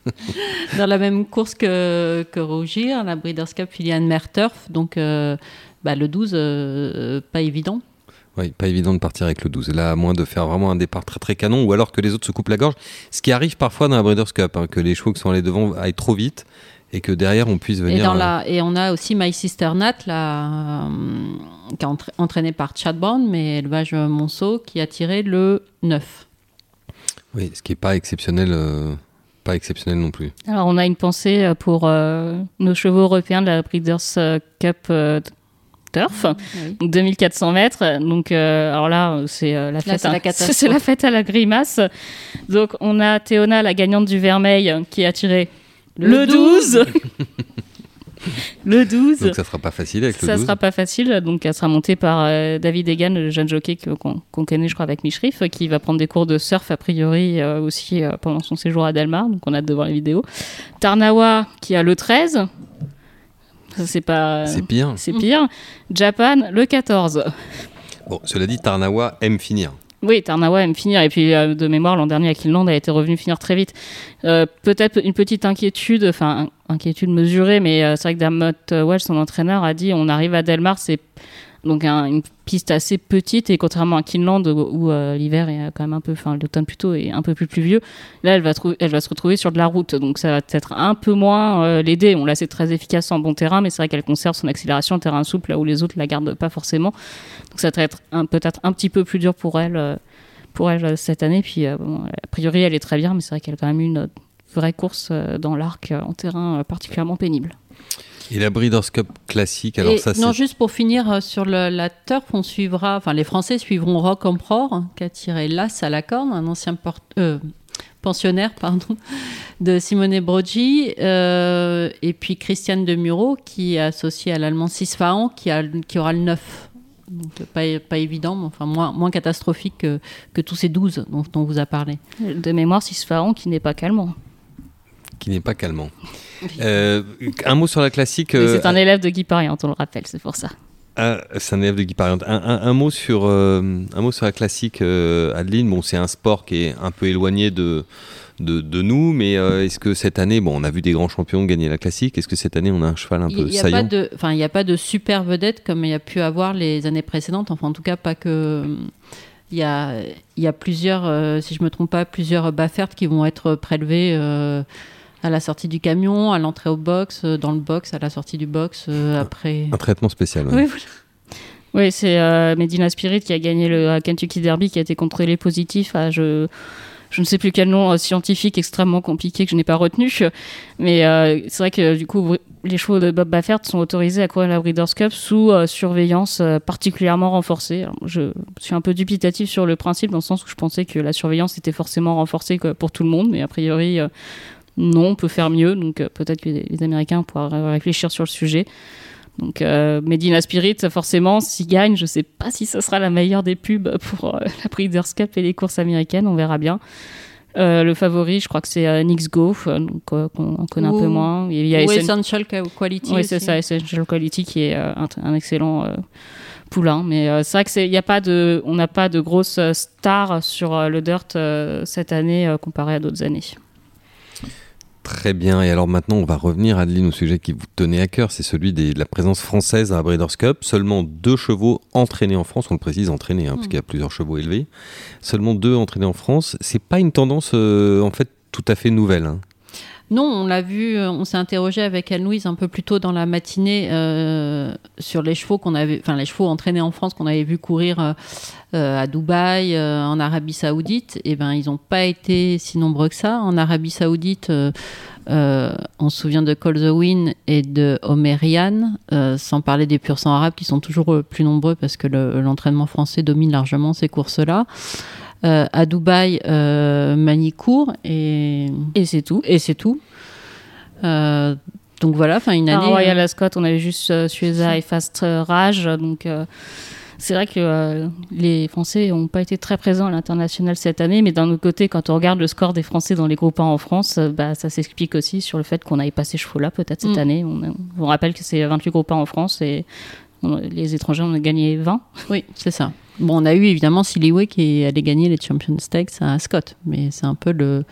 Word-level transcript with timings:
dans 0.77 0.85
la 0.85 0.97
même 0.97 1.25
course 1.25 1.55
que, 1.55 2.25
que 2.31 2.39
Rougir, 2.39 3.03
la 3.03 3.15
Breeders' 3.15 3.53
Cup 3.55 3.69
Filiane 3.71 4.05
Merturf. 4.05 4.69
Donc, 4.69 4.97
euh, 4.97 5.37
bah, 5.83 5.95
le 5.95 6.07
12, 6.07 6.31
euh, 6.33 7.21
pas 7.31 7.41
évident. 7.41 7.81
Oui, 8.37 8.51
pas 8.51 8.67
évident 8.67 8.93
de 8.93 8.99
partir 8.99 9.25
avec 9.25 9.43
le 9.43 9.49
12. 9.49 9.69
Là, 9.69 9.91
à 9.91 9.95
moins 9.95 10.13
de 10.13 10.23
faire 10.23 10.45
vraiment 10.45 10.69
un 10.69 10.75
départ 10.75 11.03
très 11.05 11.19
très 11.19 11.35
canon, 11.35 11.63
ou 11.63 11.73
alors 11.73 11.91
que 11.91 12.01
les 12.01 12.13
autres 12.13 12.27
se 12.27 12.31
coupent 12.31 12.49
la 12.49 12.57
gorge. 12.57 12.75
Ce 13.09 13.21
qui 13.21 13.31
arrive 13.31 13.57
parfois 13.57 13.87
dans 13.87 13.95
la 13.95 14.03
Breeders' 14.03 14.33
Cup, 14.33 14.55
hein, 14.57 14.67
que 14.67 14.79
les 14.79 14.93
chevaux 14.93 15.11
qui 15.11 15.19
sont 15.19 15.31
allés 15.31 15.41
devant 15.41 15.73
aillent 15.73 15.93
trop 15.93 16.13
vite 16.13 16.45
et 16.93 17.01
que 17.01 17.11
derrière 17.11 17.47
on 17.47 17.57
puisse 17.57 17.79
venir. 17.79 17.99
Et, 17.99 18.03
dans 18.03 18.13
la... 18.13 18.41
Euh, 18.41 18.43
et 18.45 18.61
on 18.61 18.75
a 18.75 18.93
aussi 18.93 19.15
My 19.15 19.33
Sister 19.33 19.71
Nat, 19.75 19.95
là, 20.05 20.85
euh, 20.85 20.89
qui 21.77 21.85
est 21.85 22.11
entraînée 22.17 22.51
par 22.51 22.73
Chad 22.75 22.97
Brown, 22.97 23.27
mais 23.27 23.57
élevage 23.57 23.93
Monceau, 23.93 24.59
qui 24.59 24.79
a 24.79 24.87
tiré 24.87 25.23
le 25.23 25.63
9. 25.81 26.27
Oui, 27.35 27.51
ce 27.53 27.61
qui 27.61 27.71
n'est 27.71 27.77
pas 27.77 27.95
exceptionnel. 27.95 28.49
Euh, 28.51 28.93
pas 29.43 29.55
exceptionnel 29.55 29.99
non 29.99 30.11
plus. 30.11 30.31
Alors, 30.45 30.67
on 30.67 30.77
a 30.77 30.85
une 30.85 30.97
pensée 30.97 31.53
pour 31.57 31.87
nos 31.87 32.75
chevaux 32.75 32.99
européens 32.99 33.41
de 33.41 33.47
la 33.47 33.61
Breeders' 33.61 34.41
Cup 34.59 34.91
turf, 35.97 36.25
2400 36.81 37.51
mètres. 37.51 37.99
Donc, 37.99 38.31
euh, 38.31 38.71
alors 38.71 38.89
là, 38.89 39.21
c'est 39.27 39.55
euh, 39.55 39.71
la 39.71 39.81
fête. 39.81 39.99
C'est 40.33 40.67
la, 40.67 40.79
fête 40.79 41.03
à 41.03 41.11
la 41.11 41.23
grimace. 41.23 41.79
Donc, 42.49 42.71
on 42.79 42.99
a 42.99 43.19
Théona, 43.19 43.63
la 43.63 43.73
gagnante 43.73 44.05
du 44.05 44.19
Vermeil, 44.19 44.73
qui 44.89 45.05
a 45.05 45.11
tiré 45.11 45.49
le, 45.97 46.27
12. 46.27 46.85
le 48.65 48.85
12. 48.85 49.19
Donc 49.21 49.35
ça 49.35 49.43
sera 49.43 49.57
pas 49.57 49.71
facile 49.71 50.03
avec 50.03 50.21
le 50.21 50.27
12. 50.27 50.37
Ça 50.37 50.43
sera 50.43 50.55
pas 50.55 50.71
facile. 50.71 51.21
Donc 51.21 51.45
elle 51.45 51.53
sera 51.53 51.67
montée 51.67 51.95
par 51.95 52.25
euh, 52.25 52.59
David 52.59 52.87
Egan, 52.89 53.09
le 53.09 53.31
jeune 53.31 53.47
jockey 53.47 53.77
qu'on 53.77 54.45
connaît, 54.45 54.67
je 54.67 54.75
crois, 54.75 54.83
avec 54.83 55.03
Michrif, 55.03 55.41
qui 55.49 55.67
va 55.67 55.79
prendre 55.79 55.97
des 55.97 56.07
cours 56.07 56.27
de 56.27 56.37
surf 56.37 56.69
a 56.69 56.77
priori 56.77 57.43
aussi 57.43 58.03
pendant 58.21 58.41
son 58.41 58.55
séjour 58.55 58.85
à 58.85 58.93
Delmar. 58.93 59.27
Donc 59.29 59.41
on 59.47 59.53
a 59.53 59.57
hâte 59.57 59.65
de 59.65 59.73
voir 59.73 59.87
les 59.87 59.93
vidéos. 59.93 60.23
Tarnawa 60.79 61.47
qui 61.61 61.75
a 61.75 61.81
le 61.81 61.95
13 61.95 62.47
c'est 63.85 64.01
pas. 64.01 64.45
C'est 64.45 64.61
pire. 64.61 64.93
C'est 64.97 65.13
pire. 65.13 65.47
Japan, 65.93 66.49
le 66.51 66.65
14. 66.65 67.23
Bon, 68.09 68.21
cela 68.23 68.47
dit, 68.47 68.57
Tarnawa 68.57 69.17
aime 69.21 69.39
finir. 69.39 69.73
Oui, 70.03 70.21
Tarnawa 70.21 70.61
aime 70.63 70.75
finir. 70.75 71.01
Et 71.01 71.09
puis, 71.09 71.33
euh, 71.33 71.55
de 71.55 71.67
mémoire, 71.67 71.95
l'an 71.95 72.05
dernier, 72.05 72.33
Kinland 72.35 72.67
a 72.67 72.73
été 72.73 72.91
revenu 72.91 73.17
finir 73.17 73.39
très 73.39 73.55
vite. 73.55 73.73
Euh, 74.25 74.45
peut-être 74.61 75.03
une 75.03 75.13
petite 75.13 75.43
inquiétude, 75.43 76.05
enfin, 76.05 76.49
inquiétude 76.69 77.09
mesurée, 77.09 77.59
mais 77.59 77.83
euh, 77.83 77.95
c'est 77.95 78.03
vrai 78.03 78.13
que 78.13 78.19
Dermot 78.19 78.51
Welch, 78.71 79.01
son 79.01 79.17
entraîneur, 79.17 79.63
a 79.63 79.73
dit 79.73 79.93
on 79.93 80.07
arrive 80.07 80.35
à 80.35 80.43
Delmar, 80.43 80.77
c'est 80.77 80.99
donc 81.67 81.85
une 81.85 82.21
piste 82.45 82.71
assez 82.71 82.97
petite 82.97 83.49
et 83.49 83.57
contrairement 83.57 83.97
à 83.97 84.03
Kinland 84.03 84.47
où, 84.47 84.89
euh, 84.89 85.17
l'hiver 85.17 85.49
est 85.49 85.71
quand 85.73 85.83
même 85.83 85.93
un 85.93 86.01
peu, 86.01 86.13
enfin 86.13 86.37
l'automne 86.41 86.65
plutôt 86.65 86.93
est 86.93 87.11
un 87.11 87.21
peu 87.21 87.35
plus 87.35 87.47
pluvieux, 87.47 87.81
là 88.23 88.35
elle 88.35 88.41
va, 88.41 88.53
se 88.53 89.09
retrouver 89.09 89.37
sur 89.37 89.51
de 89.51 89.57
la 89.57 89.65
route 89.65 89.95
donc 89.95 90.17
ça 90.17 90.31
va 90.31 90.41
être 90.49 90.73
un 90.73 90.95
peu 90.95 91.13
moins 91.13 91.63
euh, 91.63 91.81
l'aider. 91.81 92.15
On 92.15 92.25
l'a 92.25 92.35
c'est 92.35 92.47
très 92.47 92.71
efficace 92.73 93.11
en 93.11 93.19
bon 93.19 93.33
terrain 93.33 93.61
mais 93.61 93.69
c'est 93.69 93.77
vrai 93.77 93.89
qu'elle 93.89 94.03
conserve 94.03 94.35
son 94.35 94.47
accélération 94.47 94.95
en 94.95 94.99
terrain 94.99 95.23
souple 95.23 95.51
là 95.51 95.59
où 95.59 95.63
les 95.63 95.83
autres 95.83 95.95
la 95.97 96.07
gardent 96.07 96.33
pas 96.33 96.49
forcément. 96.49 96.91
Donc 97.49 97.59
ça 97.59 97.69
va 97.75 97.83
être 97.83 98.01
peut-être 98.31 98.59
un 98.63 98.71
petit 98.71 98.89
peu 98.89 99.03
plus 99.03 99.19
dur 99.19 99.33
pour 99.33 99.59
elle, 99.59 99.77
euh, 99.77 99.95
pour 100.53 100.71
elle 100.71 100.97
cette 100.97 101.23
année. 101.23 101.41
Puis 101.41 101.65
a 101.65 101.77
priori 102.31 102.61
elle 102.61 102.73
est 102.73 102.79
très 102.79 102.97
bien 102.97 103.13
mais 103.13 103.21
c'est 103.21 103.29
vrai 103.29 103.39
qu'elle 103.39 103.55
a 103.55 103.57
quand 103.57 103.67
même 103.67 103.81
eu 103.81 103.85
une 103.85 104.09
vraie 104.55 104.73
course 104.73 105.11
dans 105.11 105.55
l'arc 105.55 105.91
en 105.91 106.13
terrain 106.13 106.63
particulièrement 106.63 107.17
pénible. 107.17 107.51
Et 108.31 108.39
la 108.39 108.49
Breeders' 108.49 108.91
Cup 108.91 109.07
classique, 109.27 109.79
alors 109.79 109.97
ça 109.99 110.13
Non, 110.13 110.31
juste 110.31 110.55
pour 110.55 110.71
finir 110.71 111.09
euh, 111.11 111.21
sur 111.21 111.45
la 111.45 111.89
turf, 111.89 112.25
on 112.33 112.43
suivra, 112.43 112.97
enfin 112.97 113.13
les 113.13 113.23
Français 113.23 113.57
suivront 113.57 113.99
Rock 113.99 114.25
Emperor, 114.25 114.83
qui 114.95 115.03
a 115.03 115.09
tiré 115.09 115.47
l'As 115.47 115.83
à 115.83 115.89
la 115.89 116.01
corne, 116.01 116.33
un 116.33 116.45
ancien 116.47 116.77
euh, 117.17 117.39
pensionnaire 118.01 118.53
pardon, 118.59 118.97
de 119.61 119.79
Simone 119.79 120.19
Broggi, 120.19 120.93
euh, 120.99 121.89
et 122.01 122.13
puis 122.13 122.37
Christiane 122.37 122.85
de 122.85 122.95
Muro, 122.95 123.37
qui 123.43 123.75
est 123.75 123.79
associée 123.79 124.33
à 124.33 124.39
l'allemand 124.39 124.67
Sisfahan, 124.67 125.29
qui, 125.29 125.49
a, 125.49 125.63
qui 125.63 125.97
aura 125.99 126.13
le 126.13 126.19
9. 126.19 126.69
Donc, 127.09 127.31
pas, 127.53 127.61
pas 127.79 127.97
évident, 127.97 128.35
mais 128.35 128.47
enfin 128.47 128.65
moins, 128.65 128.91
moins 128.91 129.11
catastrophique 129.11 129.75
que, 129.77 129.99
que 130.33 130.41
tous 130.41 130.55
ces 130.55 130.67
12 130.67 131.05
dont, 131.09 131.23
on 131.35 131.43
vous 131.45 131.57
a 131.57 131.65
parlé. 131.65 131.99
De 132.19 132.51
mémoire, 132.51 132.83
Sisfahan 132.83 133.33
qui 133.33 133.47
n'est 133.47 133.61
pas 133.61 133.73
calmant. 133.73 134.13
Qui 135.19 135.29
n'est 135.29 135.39
pas 135.39 135.55
calmant. 135.55 135.89
Euh, 136.61 137.03
un 137.45 137.55
mot 137.55 137.67
sur 137.67 137.81
la 137.81 137.89
classique. 137.89 138.31
c'est 138.31 138.65
un 138.65 138.75
euh, 138.75 138.79
élève 138.79 138.99
de 138.99 139.09
Guy 139.09 139.23
Pariente, 139.23 139.63
on 139.63 139.67
le 139.67 139.73
rappelle, 139.73 140.03
c'est 140.05 140.21
pour 140.21 140.35
ça. 140.35 140.49
Ah, 140.95 141.21
c'est 141.37 141.55
un 141.55 141.61
élève 141.61 141.75
de 141.75 141.83
Guy 141.83 141.93
Pariente. 141.93 142.23
Un, 142.25 142.73
mot 142.73 142.89
sur, 142.89 143.25
euh, 143.25 143.61
un 143.93 144.01
mot 144.01 144.11
sur 144.11 144.25
la 144.25 144.31
classique, 144.31 144.81
Adeline. 144.81 145.69
Bon, 145.69 145.81
c'est 145.81 145.97
un 145.97 146.07
sport 146.07 146.45
qui 146.45 146.63
est 146.63 146.75
un 146.81 146.91
peu 146.91 147.07
éloigné 147.07 147.51
de, 147.51 147.85
de, 148.39 148.81
nous, 148.81 149.13
mais 149.13 149.33
est-ce 149.33 149.79
que 149.79 149.93
cette 149.93 150.19
année, 150.19 150.41
bon, 150.41 150.59
on 150.59 150.63
a 150.63 150.71
vu 150.71 150.81
des 150.81 150.91
grands 150.91 151.07
champions 151.07 151.45
gagner 151.45 151.69
la 151.69 151.77
classique, 151.77 152.17
est-ce 152.17 152.27
que 152.27 152.35
cette 152.35 152.57
année 152.57 152.71
on 152.71 152.81
a 152.81 152.87
un 152.87 152.95
cheval 152.95 153.21
un 153.21 153.29
peu 153.29 153.49
saillant 153.49 153.87
Enfin, 154.13 154.31
il 154.31 154.37
n'y 154.37 154.43
a 154.43 154.49
pas 154.49 154.63
de 154.63 154.75
super 154.75 155.23
vedette 155.23 155.63
comme 155.63 155.85
il 155.85 155.91
y 155.91 155.93
a 155.93 155.99
pu 155.99 156.19
avoir 156.19 156.53
les 156.53 156.85
années 156.85 157.01
précédentes, 157.01 157.51
enfin 157.51 157.67
en 157.67 157.73
tout 157.73 157.83
cas 157.83 157.97
pas 157.97 158.15
que... 158.15 158.65
Il 159.49 159.57
y 159.57 159.63
a, 159.63 159.93
y 160.35 160.45
a 160.45 160.51
plusieurs, 160.51 161.41
si 161.41 161.55
je 161.55 161.63
me 161.63 161.69
trompe 161.69 161.89
pas, 161.89 162.03
plusieurs 162.03 162.51
Baffert 162.51 162.89
qui 162.89 163.05
vont 163.05 163.25
être 163.25 163.55
prélevés 163.55 164.13
à 165.23 165.29
la 165.29 165.39
sortie 165.39 165.67
du 165.67 165.79
camion, 165.79 166.31
à 166.31 166.39
l'entrée 166.39 166.69
au 166.69 166.77
box, 166.77 167.21
euh, 167.23 167.37
dans 167.37 167.51
le 167.51 167.59
box, 167.59 167.93
à 167.93 167.99
la 167.99 168.09
sortie 168.09 168.37
du 168.37 168.45
box, 168.45 168.85
euh, 168.89 169.19
après. 169.19 169.67
Un 169.71 169.77
traitement 169.77 170.09
spécial. 170.09 170.47
Oui, 170.51 170.67
Oui, 171.73 171.91
c'est 171.91 172.19
euh, 172.19 172.55
Medina 172.55 172.89
Spirit 172.89 173.21
qui 173.21 173.33
a 173.33 173.39
gagné 173.39 173.67
le 173.67 173.99
Kentucky 173.99 174.41
Derby, 174.41 174.69
qui 174.69 174.79
a 174.79 174.81
été 174.81 174.95
contrôlé 174.95 175.37
positif 175.37 175.95
à 175.95 176.11
je, 176.11 176.47
je 177.09 177.21
ne 177.21 177.25
sais 177.25 177.37
plus 177.37 177.51
quel 177.51 177.69
nom 177.69 177.97
scientifique 177.97 178.57
extrêmement 178.57 179.01
compliqué 179.01 179.45
que 179.45 179.51
je 179.51 179.55
n'ai 179.55 179.63
pas 179.63 179.75
retenu. 179.75 180.11
Mais 180.79 181.01
c'est 181.47 181.57
vrai 181.59 181.71
que 181.71 181.95
du 181.95 182.07
coup, 182.07 182.35
les 182.63 182.77
chevaux 182.77 182.99
de 182.99 183.11
Bob 183.11 183.29
Baffert 183.29 183.59
sont 183.63 183.77
autorisés 183.77 184.23
à 184.23 184.27
courir 184.27 184.49
la 184.49 184.59
Breeders' 184.59 184.95
Cup 184.95 185.11
sous 185.11 185.51
surveillance 185.67 186.41
particulièrement 186.65 187.31
renforcée. 187.31 187.85
je 188.05 188.31
suis 188.59 188.73
un 188.73 188.81
peu 188.81 188.93
dubitatif 188.93 189.49
sur 189.49 189.65
le 189.65 189.75
principe, 189.75 190.09
dans 190.09 190.17
le 190.17 190.21
sens 190.21 190.43
où 190.43 190.47
je 190.47 190.55
pensais 190.55 190.85
que 190.85 190.99
la 190.99 191.13
surveillance 191.13 191.57
était 191.57 191.71
forcément 191.71 192.15
renforcée 192.15 192.59
pour 192.79 192.91
tout 192.91 193.03
le 193.03 193.09
monde, 193.09 193.29
mais 193.29 193.41
a 193.41 193.47
priori, 193.47 193.99
non, 194.77 195.07
on 195.07 195.15
peut 195.15 195.27
faire 195.27 195.49
mieux. 195.49 195.75
Donc 195.75 196.01
euh, 196.01 196.09
peut-être 196.09 196.41
que 196.41 196.49
les, 196.49 196.83
Américains 196.83 197.23
pourront 197.23 197.71
réfléchir 197.71 198.11
sur 198.11 198.23
le 198.23 198.29
sujet. 198.29 198.65
Donc 199.39 199.61
Medina 199.61 200.41
Spirit, 200.41 200.77
forcément, 200.89 201.41
s'il 201.41 201.67
gagne, 201.67 201.95
je 201.95 202.07
sais 202.07 202.23
pas 202.23 202.49
si 202.49 202.65
ce 202.65 202.81
sera 202.81 202.97
la 202.97 203.11
meilleure 203.11 203.43
des 203.43 203.55
pubs 203.55 203.97
pour 203.99 204.39
la 204.63 204.69
Breeders' 204.71 205.13
Cup 205.15 205.37
et 205.37 205.43
les 205.43 205.53
courses 205.53 205.77
américaines, 205.77 206.25
on 206.25 206.33
verra 206.33 206.57
bien. 206.57 206.79
Euh, 207.57 207.83
le 207.83 207.93
favori, 207.95 208.39
je 208.39 208.47
crois 208.47 208.61
que 208.61 208.67
c'est 208.67 208.87
euh, 208.87 209.01
Nix 209.01 209.29
Go, 209.29 209.55
euh, 209.65 209.87
qu'on 210.05 210.65
connaît 210.69 210.87
un 210.87 210.91
peu 210.91 211.07
moins. 211.07 211.47
Il 211.49 211.65
y 211.65 211.75
a 211.75 211.81
Essential 211.81 212.45
Quality. 212.45 213.13
Oui, 213.13 213.23
c'est 213.23 213.39
ça, 213.39 213.57
Essential 213.57 214.05
Quality 214.05 214.43
qui 214.43 214.61
est 214.61 214.75
un, 214.75 215.33
excellent 215.33 215.85
poulain. 216.69 217.03
Mais 217.03 217.43
c'est 217.43 217.57
vrai 217.57 217.63
que 217.63 217.87
y 217.87 217.97
a 217.97 218.03
pas 218.03 218.21
de, 218.21 218.61
on 218.65 218.75
n'a 218.75 218.87
pas 218.87 219.09
de 219.09 219.19
grosses 219.19 219.59
stars 219.73 220.43
sur 220.43 220.89
le 220.89 221.01
dirt 221.01 221.37
cette 221.85 222.11
année 222.11 222.53
comparé 222.61 222.95
à 222.95 222.99
d'autres 222.99 223.23
années. 223.23 223.43
Très 225.07 225.33
bien. 225.33 225.61
Et 225.61 225.69
alors 225.69 225.87
maintenant, 225.87 226.17
on 226.17 226.25
va 226.25 226.35
revenir, 226.35 226.77
Adeline, 226.77 227.07
au 227.07 227.11
sujet 227.13 227.39
qui 227.39 227.53
vous 227.53 227.65
tenait 227.77 228.01
à 228.01 228.07
cœur. 228.07 228.29
C'est 228.29 228.43
celui 228.43 228.73
de 228.73 228.99
la 228.99 229.05
présence 229.05 229.39
française 229.39 229.93
à 229.93 229.95
la 229.95 230.03
Breeders' 230.03 230.35
Cup. 230.37 230.65
Seulement 230.65 231.01
deux 231.01 231.37
chevaux 231.37 231.79
entraînés 231.93 232.35
en 232.35 232.43
France. 232.43 232.67
On 232.69 232.73
le 232.73 232.79
précise, 232.79 233.09
entraînés, 233.09 233.47
hein, 233.47 233.55
parce 233.55 233.67
hmm. 233.67 233.69
qu'il 233.69 233.77
y 233.77 233.79
a 233.79 233.83
plusieurs 233.83 234.11
chevaux 234.11 234.37
élevés. 234.37 234.67
Seulement 235.21 235.55
deux 235.55 235.75
entraînés 235.75 236.05
en 236.05 236.11
France. 236.11 236.57
C'est 236.59 236.81
pas 236.81 236.99
une 236.99 237.13
tendance, 237.13 237.51
euh, 237.53 238.01
en 238.01 238.11
fait, 238.11 238.27
tout 238.51 238.65
à 238.67 238.75
fait 238.75 238.89
nouvelle. 238.89 239.25
Hein. 239.25 239.39
Non, 240.09 240.23
on 240.23 240.47
l'a 240.47 240.61
vu, 240.61 240.95
euh, 240.95 241.11
on 241.11 241.25
s'est 241.25 241.37
interrogé 241.37 241.81
avec 241.81 242.13
Anne-Louise 242.13 242.45
un 242.45 242.55
peu 242.55 242.69
plus 242.69 242.83
tôt 242.83 242.97
dans 242.97 243.11
la 243.11 243.25
matinée 243.25 243.89
euh, 243.91 244.73
sur 244.99 245.21
les 245.21 245.35
chevaux 245.35 245.57
qu'on 245.57 245.75
avait, 245.75 245.99
enfin 246.01 246.15
les 246.15 246.25
chevaux 246.25 246.47
entraînés 246.47 246.79
en 246.79 246.91
France 246.91 247.13
qu'on 247.13 247.25
avait 247.25 247.43
vu 247.43 247.57
courir 247.57 248.15
euh, 248.73 249.01
à 249.01 249.05
Dubaï, 249.05 249.77
en 249.77 250.17
Arabie 250.19 250.53
Saoudite. 250.53 251.17
Et 251.17 251.31
eh 251.31 251.35
ben, 251.35 251.53
ils 251.53 251.65
n'ont 251.65 251.77
pas 251.77 252.05
été 252.05 252.57
si 252.57 252.77
nombreux 252.77 253.09
que 253.09 253.15
ça. 253.15 253.39
En 253.39 253.57
Arabie 253.57 253.89
Saoudite, 253.89 254.49
on 254.49 256.09
se 256.09 256.17
souvient 256.17 256.41
de 256.41 256.53
Call 256.53 256.77
et 257.47 257.61
de 257.61 257.99
Omerian, 258.01 258.93
sans 259.37 259.61
parler 259.61 259.87
des 259.87 259.99
pur 259.99 260.19
sang 260.19 260.31
arabes 260.31 260.53
qui 260.55 260.65
sont 260.65 260.79
toujours 260.79 261.21
plus 261.29 261.43
nombreux 261.43 261.75
parce 261.75 261.97
que 261.97 262.07
l'entraînement 262.07 262.85
français 262.85 263.23
domine 263.23 263.51
largement 263.51 263.93
ces 263.93 264.07
courses-là. 264.07 264.65
Euh, 265.45 265.65
à 265.71 265.85
Dubaï, 265.85 266.39
euh, 266.47 267.15
Manicourt 267.15 267.93
et, 268.03 268.67
et 268.95 269.05
c'est 269.05 269.21
tout. 269.21 269.41
Et 269.43 269.59
c'est 269.59 269.75
tout. 269.75 269.99
Euh, 271.03 271.55
donc 272.01 272.15
voilà, 272.15 272.37
enfin 272.37 272.53
une 272.53 272.69
année. 272.69 272.87
Royal 272.87 273.19
Ascot, 273.19 273.49
on 273.55 273.63
avait 273.63 273.79
juste 273.79 274.27
Sueza 274.27 274.77
et 274.77 274.81
Fast 274.81 275.23
Rage, 275.23 275.85
donc 275.85 276.27
c'est 277.19 277.33
vrai 277.33 277.47
que 277.47 278.07
les 278.31 278.67
Français 278.67 279.07
n'ont 279.07 279.27
pas 279.27 279.41
été 279.41 279.57
très 279.57 279.77
présents 279.77 280.05
à 280.07 280.11
l'international 280.11 280.75
cette 280.75 281.01
année, 281.01 281.23
mais 281.23 281.31
d'un 281.31 281.49
autre 281.49 281.61
côté, 281.61 281.87
quand 281.87 282.11
on 282.11 282.15
regarde 282.15 282.39
le 282.39 282.45
score 282.45 282.73
des 282.73 282.83
Français 282.83 283.15
dans 283.15 283.25
les 283.25 283.35
groupes 283.35 283.59
1 283.59 283.63
en 283.63 283.79
France, 283.79 284.19
bah, 284.19 284.53
ça 284.53 284.69
s'explique 284.69 285.15
aussi 285.15 285.41
sur 285.41 285.57
le 285.57 285.63
fait 285.63 285.83
qu'on 285.83 285.97
n'avait 285.97 286.11
pas 286.11 286.23
ces 286.23 286.37
chevaux-là 286.37 286.69
peut-être 286.69 287.01
cette 287.01 287.15
mm. 287.15 287.19
année. 287.19 287.43
On, 287.43 287.75
vous 287.95 288.05
rappelle 288.05 288.35
que 288.35 288.43
c'est 288.43 288.63
28 288.63 288.91
groupes 288.91 289.11
1 289.11 289.15
en 289.15 289.25
France 289.25 289.61
et 289.63 289.85
les 290.43 290.93
étrangers 290.93 291.23
ont 291.23 291.35
gagné 291.37 291.77
20. 291.77 291.99
Oui, 292.29 292.43
c'est 292.53 292.71
ça. 292.71 292.91
Bon, 293.19 293.41
on 293.41 293.45
a 293.45 293.53
eu 293.53 293.65
évidemment 293.65 294.03
Silly 294.03 294.47
qui 294.47 294.83
allait 294.83 295.01
gagner 295.01 295.29
les 295.29 295.37
Champions 295.37 295.79
Stakes 295.79 296.21
à 296.21 296.37
Scott, 296.39 296.75
mais 296.85 297.09
c'est 297.11 297.25
un 297.25 297.35
peu 297.35 297.51
le 297.51 297.83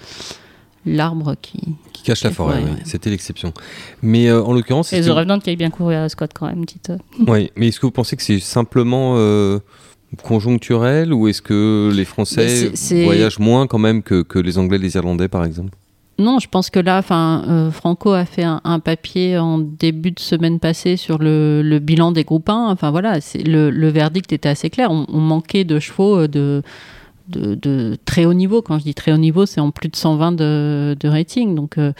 l'arbre 0.85 1.35
qui... 1.41 1.59
qui 1.93 2.03
cache 2.03 2.23
la 2.23 2.31
forêt. 2.31 2.61
oui. 2.63 2.69
C'était 2.83 3.09
l'exception. 3.09 3.53
Mais 4.01 4.27
euh, 4.27 4.43
en 4.43 4.53
l'occurrence, 4.53 4.93
et 4.93 5.01
The 5.01 5.09
Revenant 5.09 5.39
qui 5.39 5.49
a 5.49 5.55
bien 5.55 5.71
couru 5.71 5.95
à 5.95 6.07
Scott 6.09 6.31
quand 6.33 6.47
même, 6.47 6.61
petite. 6.65 6.91
Euh. 6.91 6.97
oui, 7.27 7.51
mais 7.55 7.69
est-ce 7.69 7.79
que 7.79 7.85
vous 7.85 7.91
pensez 7.91 8.15
que 8.15 8.21
c'est 8.21 8.39
simplement 8.39 9.15
euh, 9.17 9.59
conjoncturel 10.23 11.13
ou 11.13 11.27
est-ce 11.27 11.41
que 11.41 11.91
les 11.93 12.05
Français 12.05 12.71
voyagent 13.03 13.39
moins 13.39 13.67
quand 13.67 13.79
même 13.79 14.03
que, 14.03 14.21
que 14.21 14.39
les 14.39 14.57
Anglais, 14.57 14.77
les 14.77 14.95
Irlandais, 14.95 15.27
par 15.27 15.43
exemple? 15.43 15.71
Non, 16.17 16.39
je 16.39 16.47
pense 16.47 16.69
que 16.69 16.79
là, 16.79 16.97
enfin, 16.97 17.43
euh, 17.49 17.71
Franco 17.71 18.11
a 18.13 18.23
fait 18.23 18.43
un, 18.43 18.79
papier 18.79 19.37
en 19.37 19.57
début 19.59 20.11
de 20.11 20.19
semaine 20.19 20.59
passée 20.59 20.95
sur 20.95 21.17
le, 21.17 21.79
bilan 21.79 22.13
des 22.13 22.23
groupes 22.23 22.49
1. 22.49 22.69
Enfin 22.69 22.89
voilà, 22.89 23.19
le, 23.45 23.69
le, 23.69 23.87
verdict 23.89 24.31
était 24.31 24.47
assez 24.47 24.69
clair. 24.69 24.91
On, 24.91 25.19
manquait 25.19 25.65
de 25.65 25.77
chevaux 25.77 26.19
euh, 26.19 26.27
de, 26.29 26.63
de, 27.27 27.97
très 28.05 28.23
haut 28.23 28.33
niveau. 28.33 28.61
Quand 28.61 28.79
je 28.79 28.85
dis 28.85 28.93
très 28.93 29.11
haut 29.11 29.17
niveau, 29.17 29.45
c'est 29.45 29.59
en 29.59 29.71
plus 29.71 29.89
de 29.89 29.95
120 29.97 30.31
de, 30.31 30.95
rating. 31.03 31.53
Donc 31.53 31.77
euh, 31.77 31.91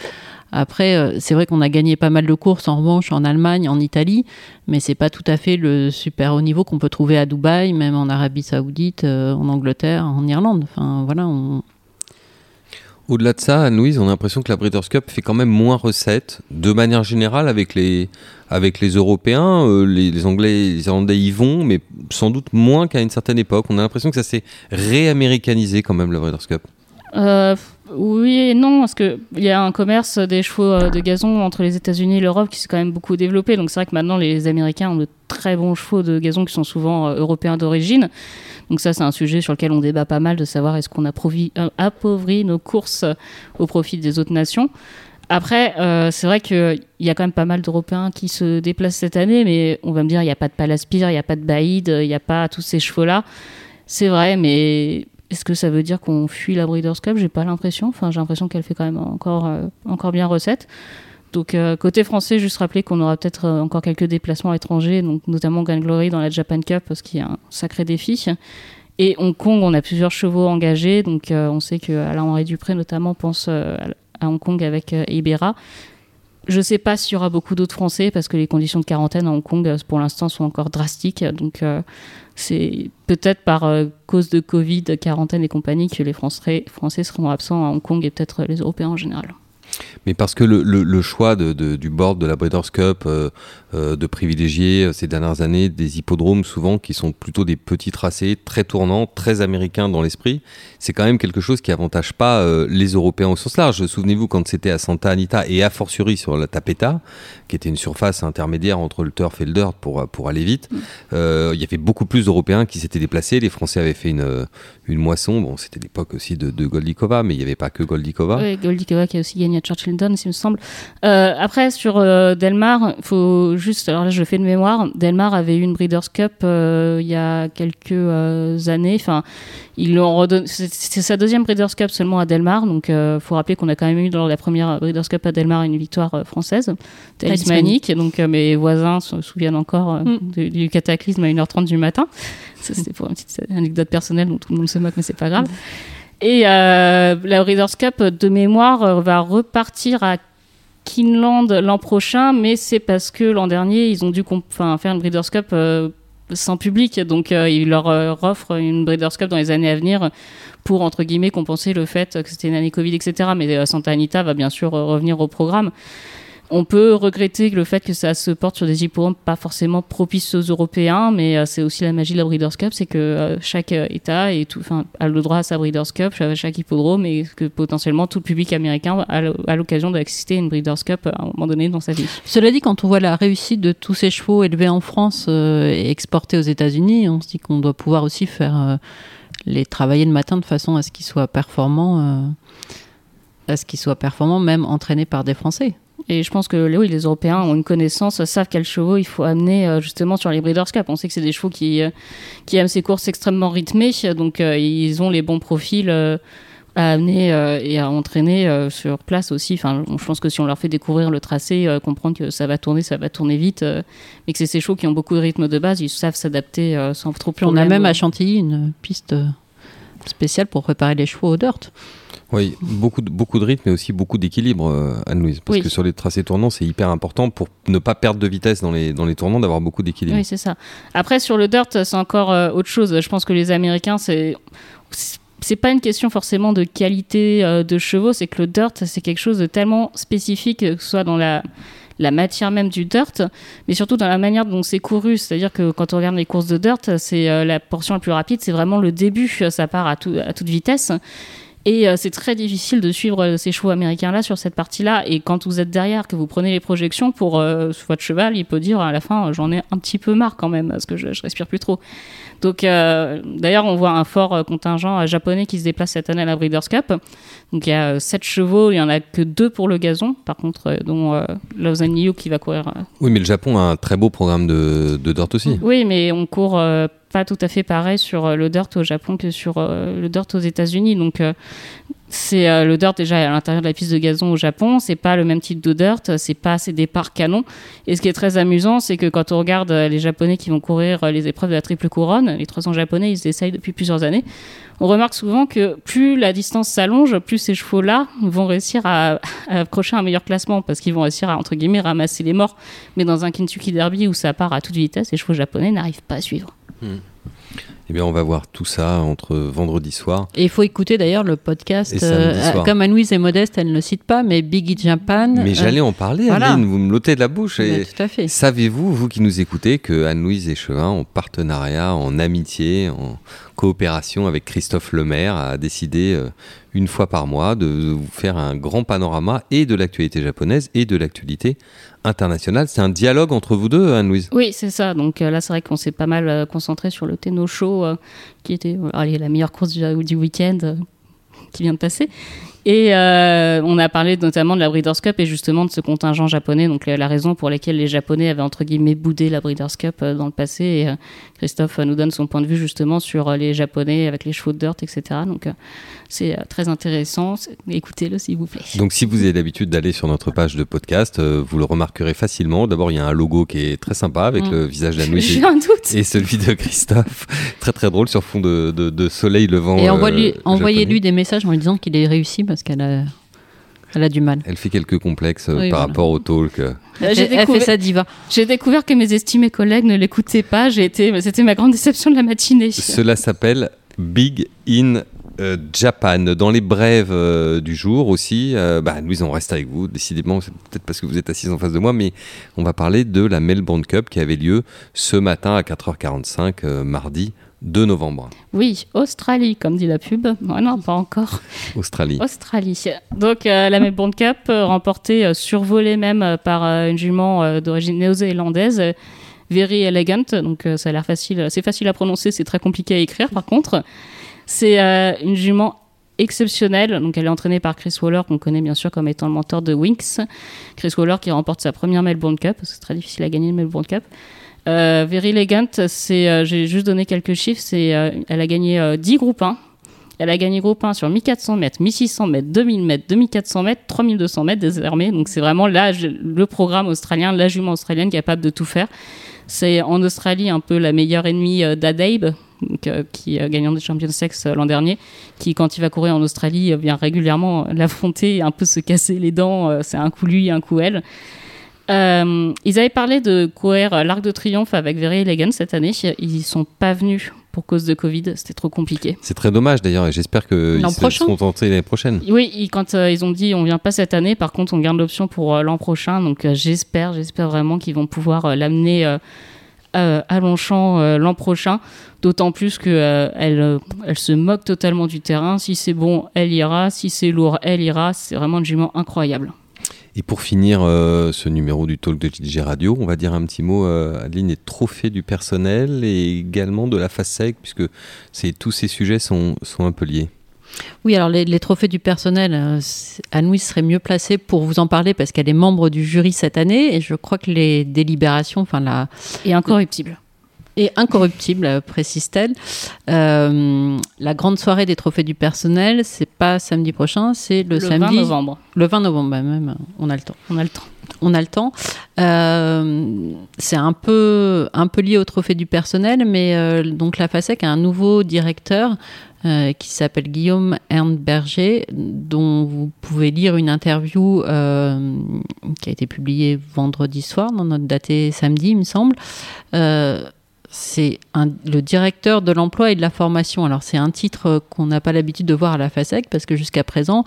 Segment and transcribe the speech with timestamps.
[0.50, 3.78] après, c'est vrai qu'on a gagné pas mal de courses en revanche en Allemagne, en
[3.78, 4.24] Italie,
[4.66, 7.74] mais c'est pas tout à fait le super haut niveau qu'on peut trouver à Dubaï,
[7.74, 10.64] même en Arabie Saoudite, en Angleterre, en Irlande.
[10.64, 11.28] Enfin voilà,
[13.08, 15.76] au-delà de ça, Anne-Louise, on a l'impression que la Breeders' Cup fait quand même moins
[15.76, 18.08] recettes, de manière générale, avec les,
[18.50, 19.66] avec les Européens.
[19.66, 23.66] Euh, les, Anglais les Irlandais y vont, mais sans doute moins qu'à une certaine époque.
[23.70, 26.62] On a l'impression que ça s'est réaméricanisé quand même, la Breeders' Cup.
[27.14, 27.54] Euh,
[27.94, 31.62] oui et non, parce qu'il y a un commerce des chevaux euh, de gazon entre
[31.62, 33.56] les États-Unis et l'Europe qui s'est quand même beaucoup développé.
[33.56, 36.52] Donc c'est vrai que maintenant, les Américains ont de très bons chevaux de gazon qui
[36.52, 38.08] sont souvent européens d'origine.
[38.70, 41.04] Donc ça, c'est un sujet sur lequel on débat pas mal de savoir est-ce qu'on
[41.04, 43.04] euh, appauvrit nos courses
[43.58, 44.68] au profit des autres nations.
[45.28, 48.96] Après, euh, c'est vrai qu'il y a quand même pas mal d'Européens qui se déplacent
[48.96, 51.18] cette année, mais on va me dire, il n'y a pas de Palaspire, il n'y
[51.18, 53.24] a pas de Baïd, il n'y a pas tous ces chevaux-là.
[53.86, 57.16] C'est vrai, mais est-ce que ça veut dire qu'on fuit la Breeders' Cup?
[57.16, 57.88] J'ai pas l'impression.
[57.88, 60.68] Enfin, j'ai l'impression qu'elle fait quand même encore, euh, encore bien recette.
[61.32, 65.26] Donc euh, côté français, juste rappeler qu'on aura peut-être euh, encore quelques déplacements étrangers, donc
[65.26, 68.24] notamment Gun Glory dans la Japan Cup, ce qui est un sacré défi.
[68.98, 73.12] Et Hong Kong, on a plusieurs chevaux engagés, donc on sait que Alain-Henri Dupré notamment
[73.12, 75.54] pense à Hong Kong avec Ibera.
[76.46, 78.84] Je ne sais pas s'il y aura beaucoup d'autres Français parce que les conditions de
[78.84, 81.24] quarantaine à Hong Kong pour l'instant sont encore drastiques.
[81.24, 81.64] Donc
[82.36, 83.68] c'est peut-être par
[84.06, 88.04] cause de Covid, quarantaine et compagnie que les Français, Français seront absents à Hong Kong
[88.04, 89.34] et peut-être les Européens en général.
[90.06, 93.30] Mais parce que le, le, choix de, du board de la Breeders' Cup euh,
[93.74, 97.90] euh, de privilégier euh, ces dernières années des hippodromes souvent qui sont plutôt des petits
[97.90, 100.42] tracés très tournants, très américains dans l'esprit,
[100.78, 103.86] c'est quand même quelque chose qui avantage pas les Européens au sens large.
[103.86, 107.00] Souvenez-vous quand c'était à Santa Anita et a fortiori sur la Tapeta,
[107.48, 110.68] qui était une surface intermédiaire entre le turf et le dirt pour, pour aller vite,
[110.70, 110.76] mm.
[111.52, 113.40] il y avait beaucoup plus d'Européens qui s'étaient déplacés.
[113.40, 114.46] Les Français avaient fait une,
[114.86, 115.40] une moisson.
[115.40, 118.38] Bon, c'était l'époque aussi de, de, Goldikova, mais il n'y avait pas que Goldikova.
[118.38, 120.58] Oui, Goldikova qui a aussi gagné Churchill Downs, il me semble.
[121.04, 123.88] Euh, après, sur euh, Delmar, il faut juste.
[123.88, 124.88] Alors là, je le fais de mémoire.
[124.94, 128.96] Delmar avait eu une Breeders' Cup euh, il y a quelques années.
[129.00, 129.22] Enfin,
[129.76, 130.46] ils l'ont redonné.
[130.46, 132.66] C'est sa deuxième Breeders' Cup seulement à Delmar.
[132.66, 135.32] Donc, il faut rappeler qu'on a quand même eu dans la première Breeders' Cup à
[135.32, 136.72] Delmar une victoire française,
[137.18, 137.92] talismanique.
[137.92, 140.18] Donc, mes voisins se souviennent encore mm.
[140.50, 142.06] du, cataclysme à 1h30 du matin.
[142.60, 145.16] Ça, c'était pour une petite anecdote personnelle dont tout le monde se moque, mais c'est
[145.16, 145.46] pas grave.
[146.20, 150.16] Et euh, la Breeders' Cup, de mémoire, euh, va repartir à
[150.84, 155.30] Kinland l'an prochain, mais c'est parce que l'an dernier, ils ont dû faire une Breeders'
[155.30, 155.90] Cup euh,
[156.32, 157.00] sans public.
[157.00, 157.86] Donc, ils leur
[158.22, 160.10] offrent une Breeders' Cup dans les années à venir
[160.64, 163.30] pour, entre guillemets, compenser le fait que c'était une année Covid, etc.
[163.36, 165.70] Mais Santa Anita va bien sûr revenir au programme.
[166.50, 170.34] On peut regretter le fait que ça se porte sur des hippodromes pas forcément propices
[170.34, 174.32] aux Européens, mais c'est aussi la magie de la Breeders' Cup, c'est que chaque État
[174.32, 174.62] et tout,
[175.00, 178.52] a le droit à sa Breeders' Cup, chaque hippodrome, et que potentiellement tout le public
[178.52, 182.06] américain a l'occasion d'assister à une Breeders' Cup à un moment donné dans sa vie.
[182.24, 185.90] Cela dit, quand on voit la réussite de tous ces chevaux élevés en France et
[185.90, 188.78] exportés aux États-Unis, on se dit qu'on doit pouvoir aussi faire
[189.46, 192.28] les travailler le matin de façon à ce qu'ils soient performants, euh,
[193.48, 195.76] à ce qu'ils soient performants, même entraînés par des Français.
[196.08, 199.24] Et je pense que oui, les Européens ont une connaissance, savent quels chevaux il faut
[199.24, 200.86] amener euh, justement sur les Breeders' Cup.
[200.88, 201.90] On sait que c'est des chevaux qui, euh,
[202.44, 207.28] qui aiment ces courses extrêmement rythmées, donc ils ont les bons profils à amener
[207.62, 209.54] et à entraîner sur place aussi.
[209.54, 212.58] Enfin, je pense que si on leur fait découvrir le tracé, comprendre que ça va
[212.58, 215.48] tourner, ça va tourner vite, mais que c'est ces chevaux qui ont beaucoup de rythme
[215.48, 217.64] de base, ils savent s'adapter sans trop problème.
[217.64, 219.14] On a même à Chantilly une piste
[220.08, 221.72] spécial pour préparer les chevaux au dirt.
[222.32, 225.40] Oui, beaucoup de, beaucoup de rythme, mais aussi beaucoup d'équilibre, euh, Anne-Louise.
[225.44, 228.62] Parce que sur les tracés tournants, c'est hyper important pour ne pas perdre de vitesse
[228.62, 230.16] dans les, dans les tournants, d'avoir beaucoup d'équilibre.
[230.16, 230.56] Oui, c'est ça.
[230.92, 233.00] Après, sur le dirt, c'est encore euh, autre chose.
[233.00, 234.36] Je pense que les Américains, c'est
[235.40, 239.00] c'est pas une question forcément de qualité euh, de chevaux, c'est que le dirt, c'est
[239.00, 241.42] quelque chose de tellement spécifique, que ce soit dans la,
[241.98, 243.22] la matière même du dirt,
[243.68, 245.16] mais surtout dans la manière dont c'est couru.
[245.16, 248.12] C'est-à-dire que quand on regarde les courses de dirt, c'est euh, la portion la plus
[248.12, 250.92] rapide, c'est vraiment le début, ça part à, à toute vitesse.
[251.66, 255.02] Et euh, c'est très difficile de suivre euh, ces chevaux américains-là sur cette partie-là.
[255.06, 257.42] Et quand vous êtes derrière, que vous prenez les projections pour
[257.88, 260.48] votre cheval, il peut dire à la fin, j'en ai un petit peu marre quand
[260.48, 261.78] même, parce que je, je respire plus trop.
[262.40, 266.36] Donc, d'ailleurs, on voit un fort contingent japonais qui se déplace cette année à la
[266.36, 266.92] Breeders' Cup.
[267.52, 269.78] Donc il y a 7 euh, chevaux, il n'y en a que 2 pour le
[269.78, 271.24] gazon, par contre, euh, dont euh,
[271.56, 272.64] Lausanne qui va courir.
[273.00, 275.58] Oui, mais le Japon a un très beau programme de, de dirt aussi.
[275.62, 276.60] Oui, mais on court
[277.12, 280.38] pas tout à fait pareil sur le dirt au Japon que sur le dirt aux
[280.38, 280.96] États-Unis.
[280.96, 281.20] Donc
[282.08, 284.96] c'est euh, le dirt déjà à l'intérieur de la piste de gazon au Japon, c'est
[284.96, 287.44] pas le même type de dirt, c'est pas assez départs canons.
[287.86, 290.50] Et ce qui est très amusant, c'est que quand on regarde euh, les Japonais qui
[290.50, 293.72] vont courir euh, les épreuves de la triple couronne, les 300 Japonais, ils essayent depuis
[293.72, 294.24] plusieurs années.
[294.78, 299.96] On remarque souvent que plus la distance s'allonge, plus ces chevaux-là vont réussir à, accrocher
[299.96, 302.56] un meilleur classement parce qu'ils vont réussir à entre guillemets ramasser les morts.
[302.96, 306.02] Mais dans un Kentucky Derby où ça part à toute vitesse, les chevaux japonais n'arrivent
[306.02, 306.55] pas à suivre.
[307.88, 310.28] Eh bien, on va voir tout ça entre vendredi soir.
[310.34, 311.96] Et il faut écouter d'ailleurs le podcast.
[312.02, 315.28] Euh, comme Anne-Louise est modeste, elle ne le cite pas, mais Biggie Japan.
[315.28, 317.60] Mais j'allais en parler, Anne, vous me l'ôtez de la bouche.
[317.60, 318.26] Et tout à fait.
[318.26, 323.18] Savez-vous, vous qui nous écoutez, que Anne-Louise Échevin, en partenariat, en amitié, en
[323.54, 326.28] coopération avec Christophe Lemaire, a décidé euh,
[326.74, 330.86] une fois par mois de vous faire un grand panorama et de l'actualité japonaise et
[330.86, 331.56] de l'actualité
[332.06, 332.68] international.
[332.68, 334.94] C'est un dialogue entre vous deux, Anne-Louise Oui, c'est ça.
[334.94, 337.84] Donc euh, là, c'est vrai qu'on s'est pas mal euh, concentré sur le Tenno Show,
[337.84, 337.96] euh,
[338.42, 340.76] qui était la meilleure course du week-end
[341.52, 342.08] qui vient de passer.
[342.68, 346.26] Et euh, on a parlé notamment de la Breeders' Cup et justement de ce contingent
[346.26, 349.94] japonais, donc la raison pour laquelle les Japonais avaient entre guillemets boudé la Breeders' Cup
[350.02, 350.64] euh, dans le passé.
[350.64, 350.96] Et euh,
[351.38, 354.58] Christophe nous donne son point de vue justement sur les Japonais avec les chevaux de
[354.58, 355.20] dirt, etc.
[355.28, 355.46] Donc
[356.08, 357.36] c'est très intéressant.
[357.70, 358.62] Écoutez-le s'il vous plaît.
[358.76, 362.66] Donc si vous avez l'habitude d'aller sur notre page de podcast, vous le remarquerez facilement.
[362.66, 364.50] D'abord, il y a un logo qui est très sympa avec mm.
[364.50, 365.40] le visage d'Anouis
[365.94, 367.26] et, et, celui de Christophe.
[367.60, 369.76] très très drôle sur fond de, de, soleil levant.
[369.76, 369.88] Et
[370.44, 373.04] envoyez-lui des messages en lui disant qu'il est réussi parce qu'elle a,
[373.94, 374.40] elle a du mal.
[374.44, 376.58] Elle fait quelques complexes euh, par rapport au talk.
[376.58, 376.72] Euh.
[377.00, 378.04] J'ai elle fait sa diva.
[378.30, 380.70] J'ai découvert que mes estimés collègues ne l'écoutaient pas.
[380.70, 382.70] C'était ma grande déception de la matinée.
[382.70, 385.02] Cela s'appelle Big in
[385.40, 386.18] euh, Japan.
[386.18, 387.14] Dans les brèves
[387.60, 389.88] du jour aussi, bah, Louise, on reste avec vous.
[389.88, 392.12] Décidément, c'est peut-être parce que vous êtes assise en face de moi, mais
[392.56, 394.62] on va parler de la Melbourne Cup qui avait lieu
[394.94, 397.32] ce matin à 4h45, mardi
[397.66, 398.30] 2 novembre.
[398.52, 400.26] Oui, Australie, comme dit la pub.
[400.40, 401.40] non, pas encore.
[401.76, 402.18] Australie.
[402.20, 402.84] Australie.
[403.16, 408.94] Donc euh, la Melbourne Cup, euh, remportée, euh, survolée même par une jument d'origine néo-zélandaise,
[409.50, 410.42] Very Elegant.
[410.42, 411.48] Donc ça a l'air facile.
[411.50, 413.82] C'est facile à prononcer, c'est très compliqué à écrire par contre.
[414.46, 414.78] C'est
[415.22, 415.80] une jument
[416.18, 417.00] exceptionnelle.
[417.00, 419.60] Donc, elle est entraînée par Chris Waller, qu'on connaît bien sûr comme étant le mentor
[419.60, 420.20] de Winx.
[420.76, 422.56] Chris Waller qui remporte sa première Melbourne Cup.
[422.62, 424.04] C'est très difficile à gagner une Melbourne Cup.
[424.68, 429.42] Euh, Very Elegant, euh, j'ai juste donné quelques chiffres, euh, elle a gagné 10 groupes
[429.42, 429.56] 1.
[430.18, 434.44] Elle a gagné groupe 1 sur 1400 mètres, 1600 mètres, 2000 mètres, 2400 mètres, 3200
[434.44, 435.12] mètres désormais.
[435.12, 438.88] Donc c'est vraiment là le programme australien, la jument australienne capable de tout faire.
[439.46, 442.32] C'est en Australie un peu la meilleure ennemie d'Adabe,
[443.12, 444.98] qui est gagnant des Champions Sex l'an dernier,
[445.38, 449.32] qui quand il va courir en Australie vient régulièrement l'affronter, un peu se casser les
[449.32, 449.82] dents.
[449.82, 451.02] c'est un coup lui, un coup elle.
[451.90, 455.92] Euh, ils avaient parlé de courir l'Arc de Triomphe avec Very Elegant cette année.
[456.18, 458.24] Ils sont pas venus pour cause de Covid.
[458.34, 459.16] C'était trop compliqué.
[459.22, 462.20] C'est très dommage d'ailleurs, et j'espère qu'ils se tentés l'année prochaine.
[462.28, 464.78] Oui, ils- quand euh, ils ont dit on vient pas cette année, par contre on
[464.78, 466.20] garde l'option pour euh, l'an prochain.
[466.20, 471.80] Donc j'espère, j'espère vraiment qu'ils vont pouvoir l'amener euh, à, Longchamp euh, l'an prochain.
[472.20, 475.58] D'autant plus que euh, elle, elle se moque totalement du terrain.
[475.58, 476.90] Si c'est bon, elle ira.
[476.90, 478.12] Si c'est lourd, elle ira.
[478.12, 479.52] C'est vraiment une jument incroyable.
[480.18, 483.44] Et pour finir euh, ce numéro du talk de JG Radio, on va dire un
[483.44, 487.82] petit mot, euh, Adeline, des trophées du personnel et également de la FASEC, puisque
[488.58, 490.30] tous ces sujets sont, sont un peu liés.
[491.04, 492.80] Oui, alors les, les trophées du personnel, euh,
[493.30, 496.56] Anne-Louise serait mieux placée pour vous en parler parce qu'elle est membre du jury cette
[496.56, 499.08] année et je crois que les délibérations, enfin la
[499.44, 500.18] Et incorruptible.
[500.76, 502.52] Et incorruptible, euh, précise-t-elle.
[503.08, 507.80] Euh, la grande soirée des trophées du personnel, c'est pas samedi prochain, c'est le, Le,
[507.80, 508.58] samedi 20 novembre.
[508.74, 509.74] le 20 novembre, bah, même.
[509.98, 510.36] On a le temps.
[510.50, 510.82] On a le temps.
[511.22, 511.72] on a le temps.
[512.20, 517.28] Euh, c'est un peu, un peu lié au trophée du personnel, mais euh, donc la
[517.28, 518.96] FASEC a un nouveau directeur
[519.78, 525.18] qui s'appelle Guillaume Ernst Berger, dont vous pouvez lire une interview euh,
[525.80, 529.14] qui a été publiée vendredi soir dans notre daté samedi, il me semble.
[529.74, 530.24] Euh,
[530.78, 533.64] c'est le directeur de l'emploi et de la formation.
[533.64, 536.44] Alors c'est un titre euh, qu'on n'a pas l'habitude de voir à la FASEC parce
[536.44, 537.24] que jusqu'à présent,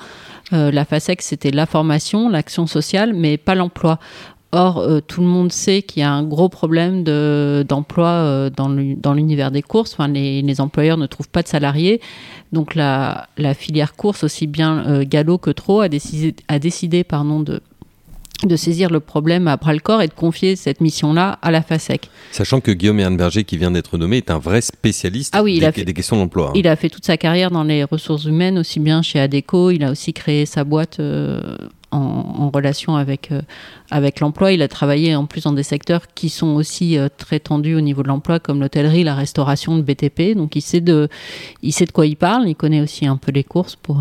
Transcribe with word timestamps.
euh, 0.54 0.70
la 0.72 0.86
FASEC 0.86 1.24
c'était 1.24 1.50
la 1.50 1.66
formation, 1.66 2.30
l'action 2.30 2.68
sociale, 2.68 3.14
mais 3.14 3.38
pas 3.38 3.56
l'emploi. 3.56 3.98
Or, 4.52 4.80
euh, 4.80 5.00
tout 5.00 5.22
le 5.22 5.28
monde 5.28 5.52
sait 5.52 5.82
qu'il 5.82 6.02
y 6.02 6.04
a 6.04 6.12
un 6.12 6.24
gros 6.24 6.48
problème 6.48 7.04
de- 7.04 7.66
d'emploi 7.68 8.50
dans 8.56 8.70
l'u- 8.70 8.96
dans 8.96 9.14
l'univers 9.14 9.50
des 9.52 9.62
courses. 9.64 9.94
Enfin, 9.94 10.08
les, 10.08 10.62
employeurs 10.62 10.98
ne 10.98 11.08
trouvent 11.08 11.30
pas 11.30 11.42
de 11.42 11.48
salariés. 11.48 12.02
Donc, 12.52 12.76
la, 12.76 13.28
filière 13.56 13.96
course, 13.96 14.24
aussi 14.24 14.48
bien 14.48 15.04
galop 15.04 15.38
que 15.38 15.52
trop, 15.52 15.82
a 15.82 15.90
décidé, 15.90 16.36
a 16.48 16.58
décidé 16.58 17.04
pardon, 17.04 17.42
de, 17.42 17.62
de 18.44 18.56
saisir 18.56 18.90
le 18.90 19.02
problème 19.02 19.48
à 19.50 19.58
bras 19.58 19.74
le 19.74 19.80
corps 19.80 20.02
et 20.02 20.08
de 20.08 20.14
confier 20.14 20.56
cette 20.56 20.80
mission-là 20.80 21.40
à 21.42 21.52
la 21.52 21.62
FASEC. 21.62 22.10
Sachant 22.32 22.62
que 22.62 22.72
Guillaume 22.72 23.00
Ernberger, 23.02 23.44
qui 23.44 23.58
vient 23.58 23.72
d'être 23.72 23.98
nommé, 23.98 24.18
est 24.18 24.32
un 24.32 24.40
vrai 24.40 24.62
spécialiste 24.62 25.34
Ah 25.36 25.44
oui, 25.44 25.56
il 25.56 25.60
des, 25.60 25.66
a 25.66 25.72
fait- 25.74 25.84
des 25.84 25.94
questions 25.94 26.16
d'emploi. 26.16 26.50
hein. 26.50 26.54
Il 26.56 26.68
a 26.68 26.76
fait 26.78 26.90
toute 26.90 27.06
sa 27.06 27.18
carrière 27.18 27.52
dans 27.52 27.64
les 27.64 27.84
ressources 27.84 28.24
humaines, 28.26 28.58
aussi 28.58 28.80
bien 28.80 29.02
chez 29.02 29.20
ADECO. 29.20 29.72
Il 29.72 29.84
a 29.84 29.92
aussi 29.92 30.14
créé 30.14 30.46
sa 30.46 30.64
boîte 30.64 31.02
euh, 31.02 31.58
en, 31.92 31.98
en 31.98 32.50
relation 32.50 32.96
avec, 32.96 33.34
euh, 33.34 33.42
avec 33.92 34.22
l'emploi. 34.22 34.54
Il 34.54 34.62
a 34.62 34.70
travaillé 34.70 35.16
en 35.18 35.26
plus 35.26 35.44
dans 35.44 35.52
des 35.52 35.64
secteurs 35.64 36.04
qui 36.16 36.30
sont 36.30 36.56
aussi 36.56 36.98
euh, 36.98 37.10
très 37.18 37.42
tendus 37.42 37.76
au 37.76 37.82
niveau 37.82 38.04
de 38.04 38.08
l'emploi, 38.08 38.40
comme 38.40 38.62
l'hôtellerie, 38.62 39.04
la 39.04 39.16
restauration, 39.16 39.76
le 39.76 39.82
BTP. 39.82 40.34
Donc 40.38 40.56
il 40.56 40.62
sait, 40.62 40.80
de, 40.80 41.10
il 41.62 41.74
sait 41.74 41.86
de 41.86 41.92
quoi 41.92 42.06
il 42.06 42.16
parle. 42.16 42.48
Il 42.48 42.56
connaît 42.56 42.80
aussi 42.80 43.06
un 43.06 43.18
peu 43.18 43.34
les 43.34 43.44
courses 43.44 43.76
pour. 43.76 44.00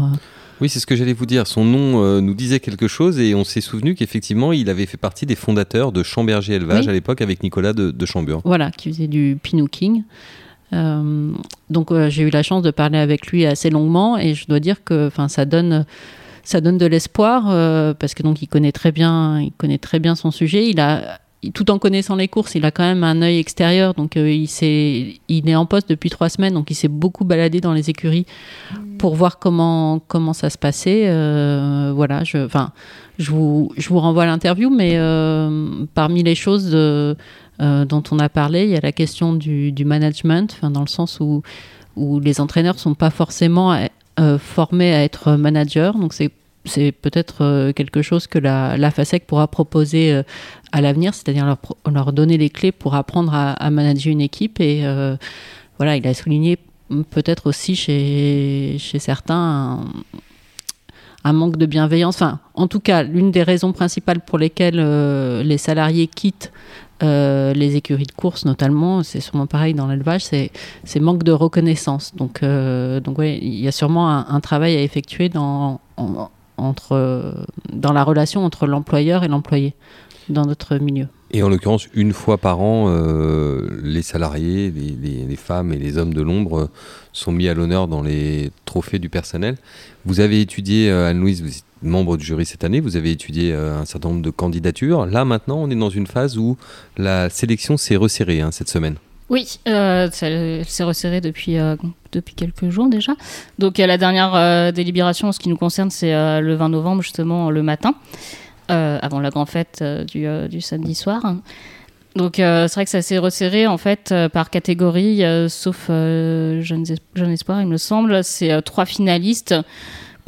Oui, 0.60 0.68
c'est 0.68 0.80
ce 0.80 0.86
que 0.86 0.96
j'allais 0.96 1.12
vous 1.12 1.26
dire. 1.26 1.46
Son 1.46 1.64
nom 1.64 2.02
euh, 2.02 2.20
nous 2.20 2.34
disait 2.34 2.58
quelque 2.60 2.88
chose 2.88 3.18
et 3.20 3.34
on 3.34 3.44
s'est 3.44 3.60
souvenu 3.60 3.94
qu'effectivement, 3.94 4.52
il 4.52 4.68
avait 4.70 4.86
fait 4.86 4.96
partie 4.96 5.24
des 5.26 5.36
fondateurs 5.36 5.92
de 5.92 6.02
Chamberger 6.02 6.54
Élevage 6.54 6.84
Oui. 6.84 6.90
à 6.90 6.92
l'époque 6.92 7.20
avec 7.20 7.42
Nicolas 7.42 7.72
de, 7.72 7.90
de 7.90 8.06
Chambure. 8.06 8.40
voilà, 8.44 8.70
qui 8.70 8.90
faisait 8.92 9.06
du 9.08 9.38
pinooking. 9.42 10.02
Euh, 10.74 11.32
donc 11.70 11.90
euh, 11.92 12.10
j'ai 12.10 12.24
eu 12.24 12.30
la 12.30 12.42
chance 12.42 12.62
de 12.62 12.70
parler 12.70 12.98
avec 12.98 13.28
lui 13.28 13.46
assez 13.46 13.70
longuement 13.70 14.18
et 14.18 14.34
je 14.34 14.46
dois 14.46 14.60
dire 14.60 14.84
que 14.84 15.10
ça 15.28 15.46
donne 15.46 15.86
ça 16.44 16.60
donne 16.60 16.76
de 16.76 16.84
l'espoir 16.84 17.44
euh, 17.48 17.94
parce 17.94 18.12
que 18.12 18.22
donc 18.22 18.42
il 18.42 18.48
connaît 18.48 18.72
très 18.72 18.92
bien 18.92 19.40
il 19.40 19.52
connaît 19.52 19.78
très 19.78 19.98
bien 19.98 20.14
son 20.14 20.30
sujet 20.30 20.68
il 20.68 20.78
a 20.78 21.20
tout 21.54 21.70
en 21.70 21.78
connaissant 21.78 22.16
les 22.16 22.26
courses 22.26 22.54
il 22.56 22.64
a 22.64 22.70
quand 22.70 22.82
même 22.82 23.04
un 23.04 23.22
œil 23.22 23.38
extérieur 23.38 23.94
donc 23.94 24.16
euh, 24.16 24.30
il 24.30 24.48
s'est 24.48 25.20
il 25.28 25.48
est 25.48 25.54
en 25.54 25.66
poste 25.66 25.88
depuis 25.88 26.10
trois 26.10 26.28
semaines 26.28 26.54
donc 26.54 26.70
il 26.70 26.74
s'est 26.74 26.88
beaucoup 26.88 27.24
baladé 27.24 27.60
dans 27.60 27.72
les 27.72 27.90
écuries 27.90 28.26
pour 28.98 29.14
voir 29.14 29.38
comment 29.38 30.00
comment 30.08 30.32
ça 30.32 30.50
se 30.50 30.58
passait 30.58 31.04
Euh, 31.06 31.92
voilà 31.94 32.24
je 32.24 32.48
je 33.18 33.30
vous 33.30 33.72
je 33.76 33.88
vous 33.88 34.00
renvoie 34.00 34.24
à 34.24 34.26
l'interview 34.26 34.68
mais 34.68 34.92
euh, 34.94 35.84
parmi 35.94 36.22
les 36.22 36.34
choses 36.34 36.70
dont 36.70 38.02
on 38.12 38.18
a 38.20 38.28
parlé. 38.28 38.64
Il 38.64 38.70
y 38.70 38.76
a 38.76 38.80
la 38.80 38.92
question 38.92 39.34
du, 39.34 39.84
management, 39.84 40.60
dans 40.62 40.80
le 40.80 40.86
sens 40.86 41.18
où, 41.18 41.42
où 41.96 42.20
les 42.20 42.40
entraîneurs 42.40 42.74
ne 42.74 42.78
sont 42.78 42.94
pas 42.94 43.10
forcément 43.10 43.76
formés 44.38 44.94
à 44.94 45.02
être 45.02 45.32
managers. 45.32 45.90
Donc 46.00 46.12
c'est 46.12 46.30
c'est 46.68 46.92
peut-être 46.92 47.42
euh, 47.42 47.72
quelque 47.72 48.02
chose 48.02 48.26
que 48.26 48.38
la, 48.38 48.90
FASEC 48.90 49.26
pourra 49.26 49.48
proposer 49.48 50.12
euh, 50.12 50.22
à 50.72 50.80
l'avenir, 50.80 51.14
c'est-à-dire 51.14 51.56
leur, 51.90 52.12
donner 52.12 52.38
les 52.38 52.50
clés 52.50 52.72
pour 52.72 52.94
apprendre 52.94 53.32
à, 53.34 53.70
manager 53.70 54.12
une 54.12 54.20
équipe. 54.20 54.60
Et 54.60 54.82
euh, 54.84 55.16
voilà, 55.78 55.96
il 55.96 56.06
a 56.06 56.14
souligné 56.14 56.58
peut-être 57.10 57.48
aussi 57.48 57.74
chez, 57.76 58.78
certains 58.98 59.84
un, 61.24 61.32
manque 61.32 61.56
de 61.56 61.66
bienveillance. 61.66 62.16
Enfin, 62.16 62.40
en 62.54 62.68
tout 62.68 62.80
cas, 62.80 63.02
l'une 63.02 63.30
des 63.30 63.42
raisons 63.42 63.72
principales 63.72 64.20
pour 64.20 64.38
lesquelles 64.38 64.80
les 65.42 65.58
salariés 65.58 66.06
quittent 66.06 66.52
les 67.02 67.76
écuries 67.76 68.06
de 68.06 68.12
course 68.12 68.44
notamment, 68.44 69.02
c'est 69.02 69.20
sûrement 69.20 69.46
pareil 69.46 69.74
dans 69.74 69.86
l'élevage, 69.86 70.24
c'est 70.24 71.00
manque 71.00 71.22
de 71.22 71.32
reconnaissance. 71.32 72.14
Donc, 72.14 72.40
il 72.42 73.60
y 73.60 73.68
a 73.68 73.72
sûrement 73.72 74.08
un, 74.08 74.40
travail 74.40 74.76
à 74.76 74.82
effectuer 74.82 75.28
dans, 75.28 75.80
entre, 76.58 77.34
dans 77.72 77.92
la 77.92 78.04
relation 78.04 78.44
entre 78.44 78.66
l'employeur 78.66 79.24
et 79.24 79.28
l'employé 79.28 79.74
dans 80.28 80.44
notre 80.44 80.76
milieu. 80.76 81.06
Et 81.30 81.42
en 81.42 81.48
l'occurrence, 81.48 81.88
une 81.94 82.12
fois 82.12 82.38
par 82.38 82.60
an, 82.60 82.86
euh, 82.88 83.80
les 83.82 84.02
salariés, 84.02 84.70
les, 84.70 84.96
les- 85.02 85.24
les 85.24 85.36
femmes 85.36 85.72
et 85.72 85.78
les 85.78 85.98
hommes 85.98 86.12
de 86.14 86.22
l'ombre 86.22 86.58
euh, 86.58 86.70
sont 87.12 87.32
mis 87.32 87.48
à 87.48 87.54
l'honneur 87.54 87.86
dans 87.88 88.02
les 88.02 88.50
trophées 88.64 88.98
du 88.98 89.08
personnel. 89.08 89.56
Vous 90.06 90.20
avez 90.20 90.40
étudié, 90.40 90.90
euh, 90.90 91.08
Anne-Louise, 91.10 91.42
vous 91.42 91.48
êtes 91.48 91.64
membre 91.82 92.16
du 92.16 92.24
jury 92.24 92.44
cette 92.46 92.64
année, 92.64 92.80
vous 92.80 92.96
avez 92.96 93.10
étudié 93.12 93.52
euh, 93.52 93.78
un 93.78 93.84
certain 93.84 94.08
nombre 94.08 94.22
de 94.22 94.30
candidatures. 94.30 95.06
Là, 95.06 95.24
maintenant, 95.24 95.58
on 95.58 95.70
est 95.70 95.76
dans 95.76 95.90
une 95.90 96.06
phase 96.06 96.36
où 96.38 96.56
la 96.96 97.28
sélection 97.30 97.76
s'est 97.76 97.96
resserrée 97.96 98.40
hein, 98.40 98.50
cette 98.50 98.68
semaine. 98.68 98.96
Oui, 99.30 99.60
euh, 99.68 100.08
elle 100.22 100.64
s'est 100.64 100.84
resserrée 100.84 101.20
depuis, 101.20 101.58
euh, 101.58 101.76
depuis 102.12 102.34
quelques 102.34 102.68
jours 102.70 102.88
déjà. 102.88 103.12
Donc 103.58 103.78
la 103.78 103.98
dernière 103.98 104.34
euh, 104.34 104.72
délibération, 104.72 105.28
en 105.28 105.32
ce 105.32 105.38
qui 105.38 105.48
nous 105.48 105.56
concerne, 105.56 105.90
c'est 105.90 106.14
euh, 106.14 106.40
le 106.40 106.54
20 106.54 106.68
novembre, 106.70 107.02
justement, 107.02 107.50
le 107.50 107.62
matin, 107.62 107.94
euh, 108.70 108.98
avant 109.02 109.20
la 109.20 109.30
grande 109.30 109.48
fête 109.48 109.82
du, 109.82 110.60
samedi 110.60 110.94
soir. 110.94 111.22
Donc 112.16 112.34
c'est 112.36 112.74
vrai 112.74 112.84
que 112.84 112.90
ça 112.90 113.02
s'est 113.02 113.18
resserré 113.18 113.66
en 113.66 113.78
fait 113.78 114.12
par 114.32 114.50
catégorie, 114.50 115.22
sauf 115.48 115.86
Jeunes 115.88 116.84
Es- 116.88 116.96
Jeunes 117.14 117.30
Espoirs, 117.30 117.60
il 117.60 117.68
me 117.68 117.76
semble. 117.76 118.24
C'est 118.24 118.60
trois 118.62 118.86
finalistes 118.86 119.54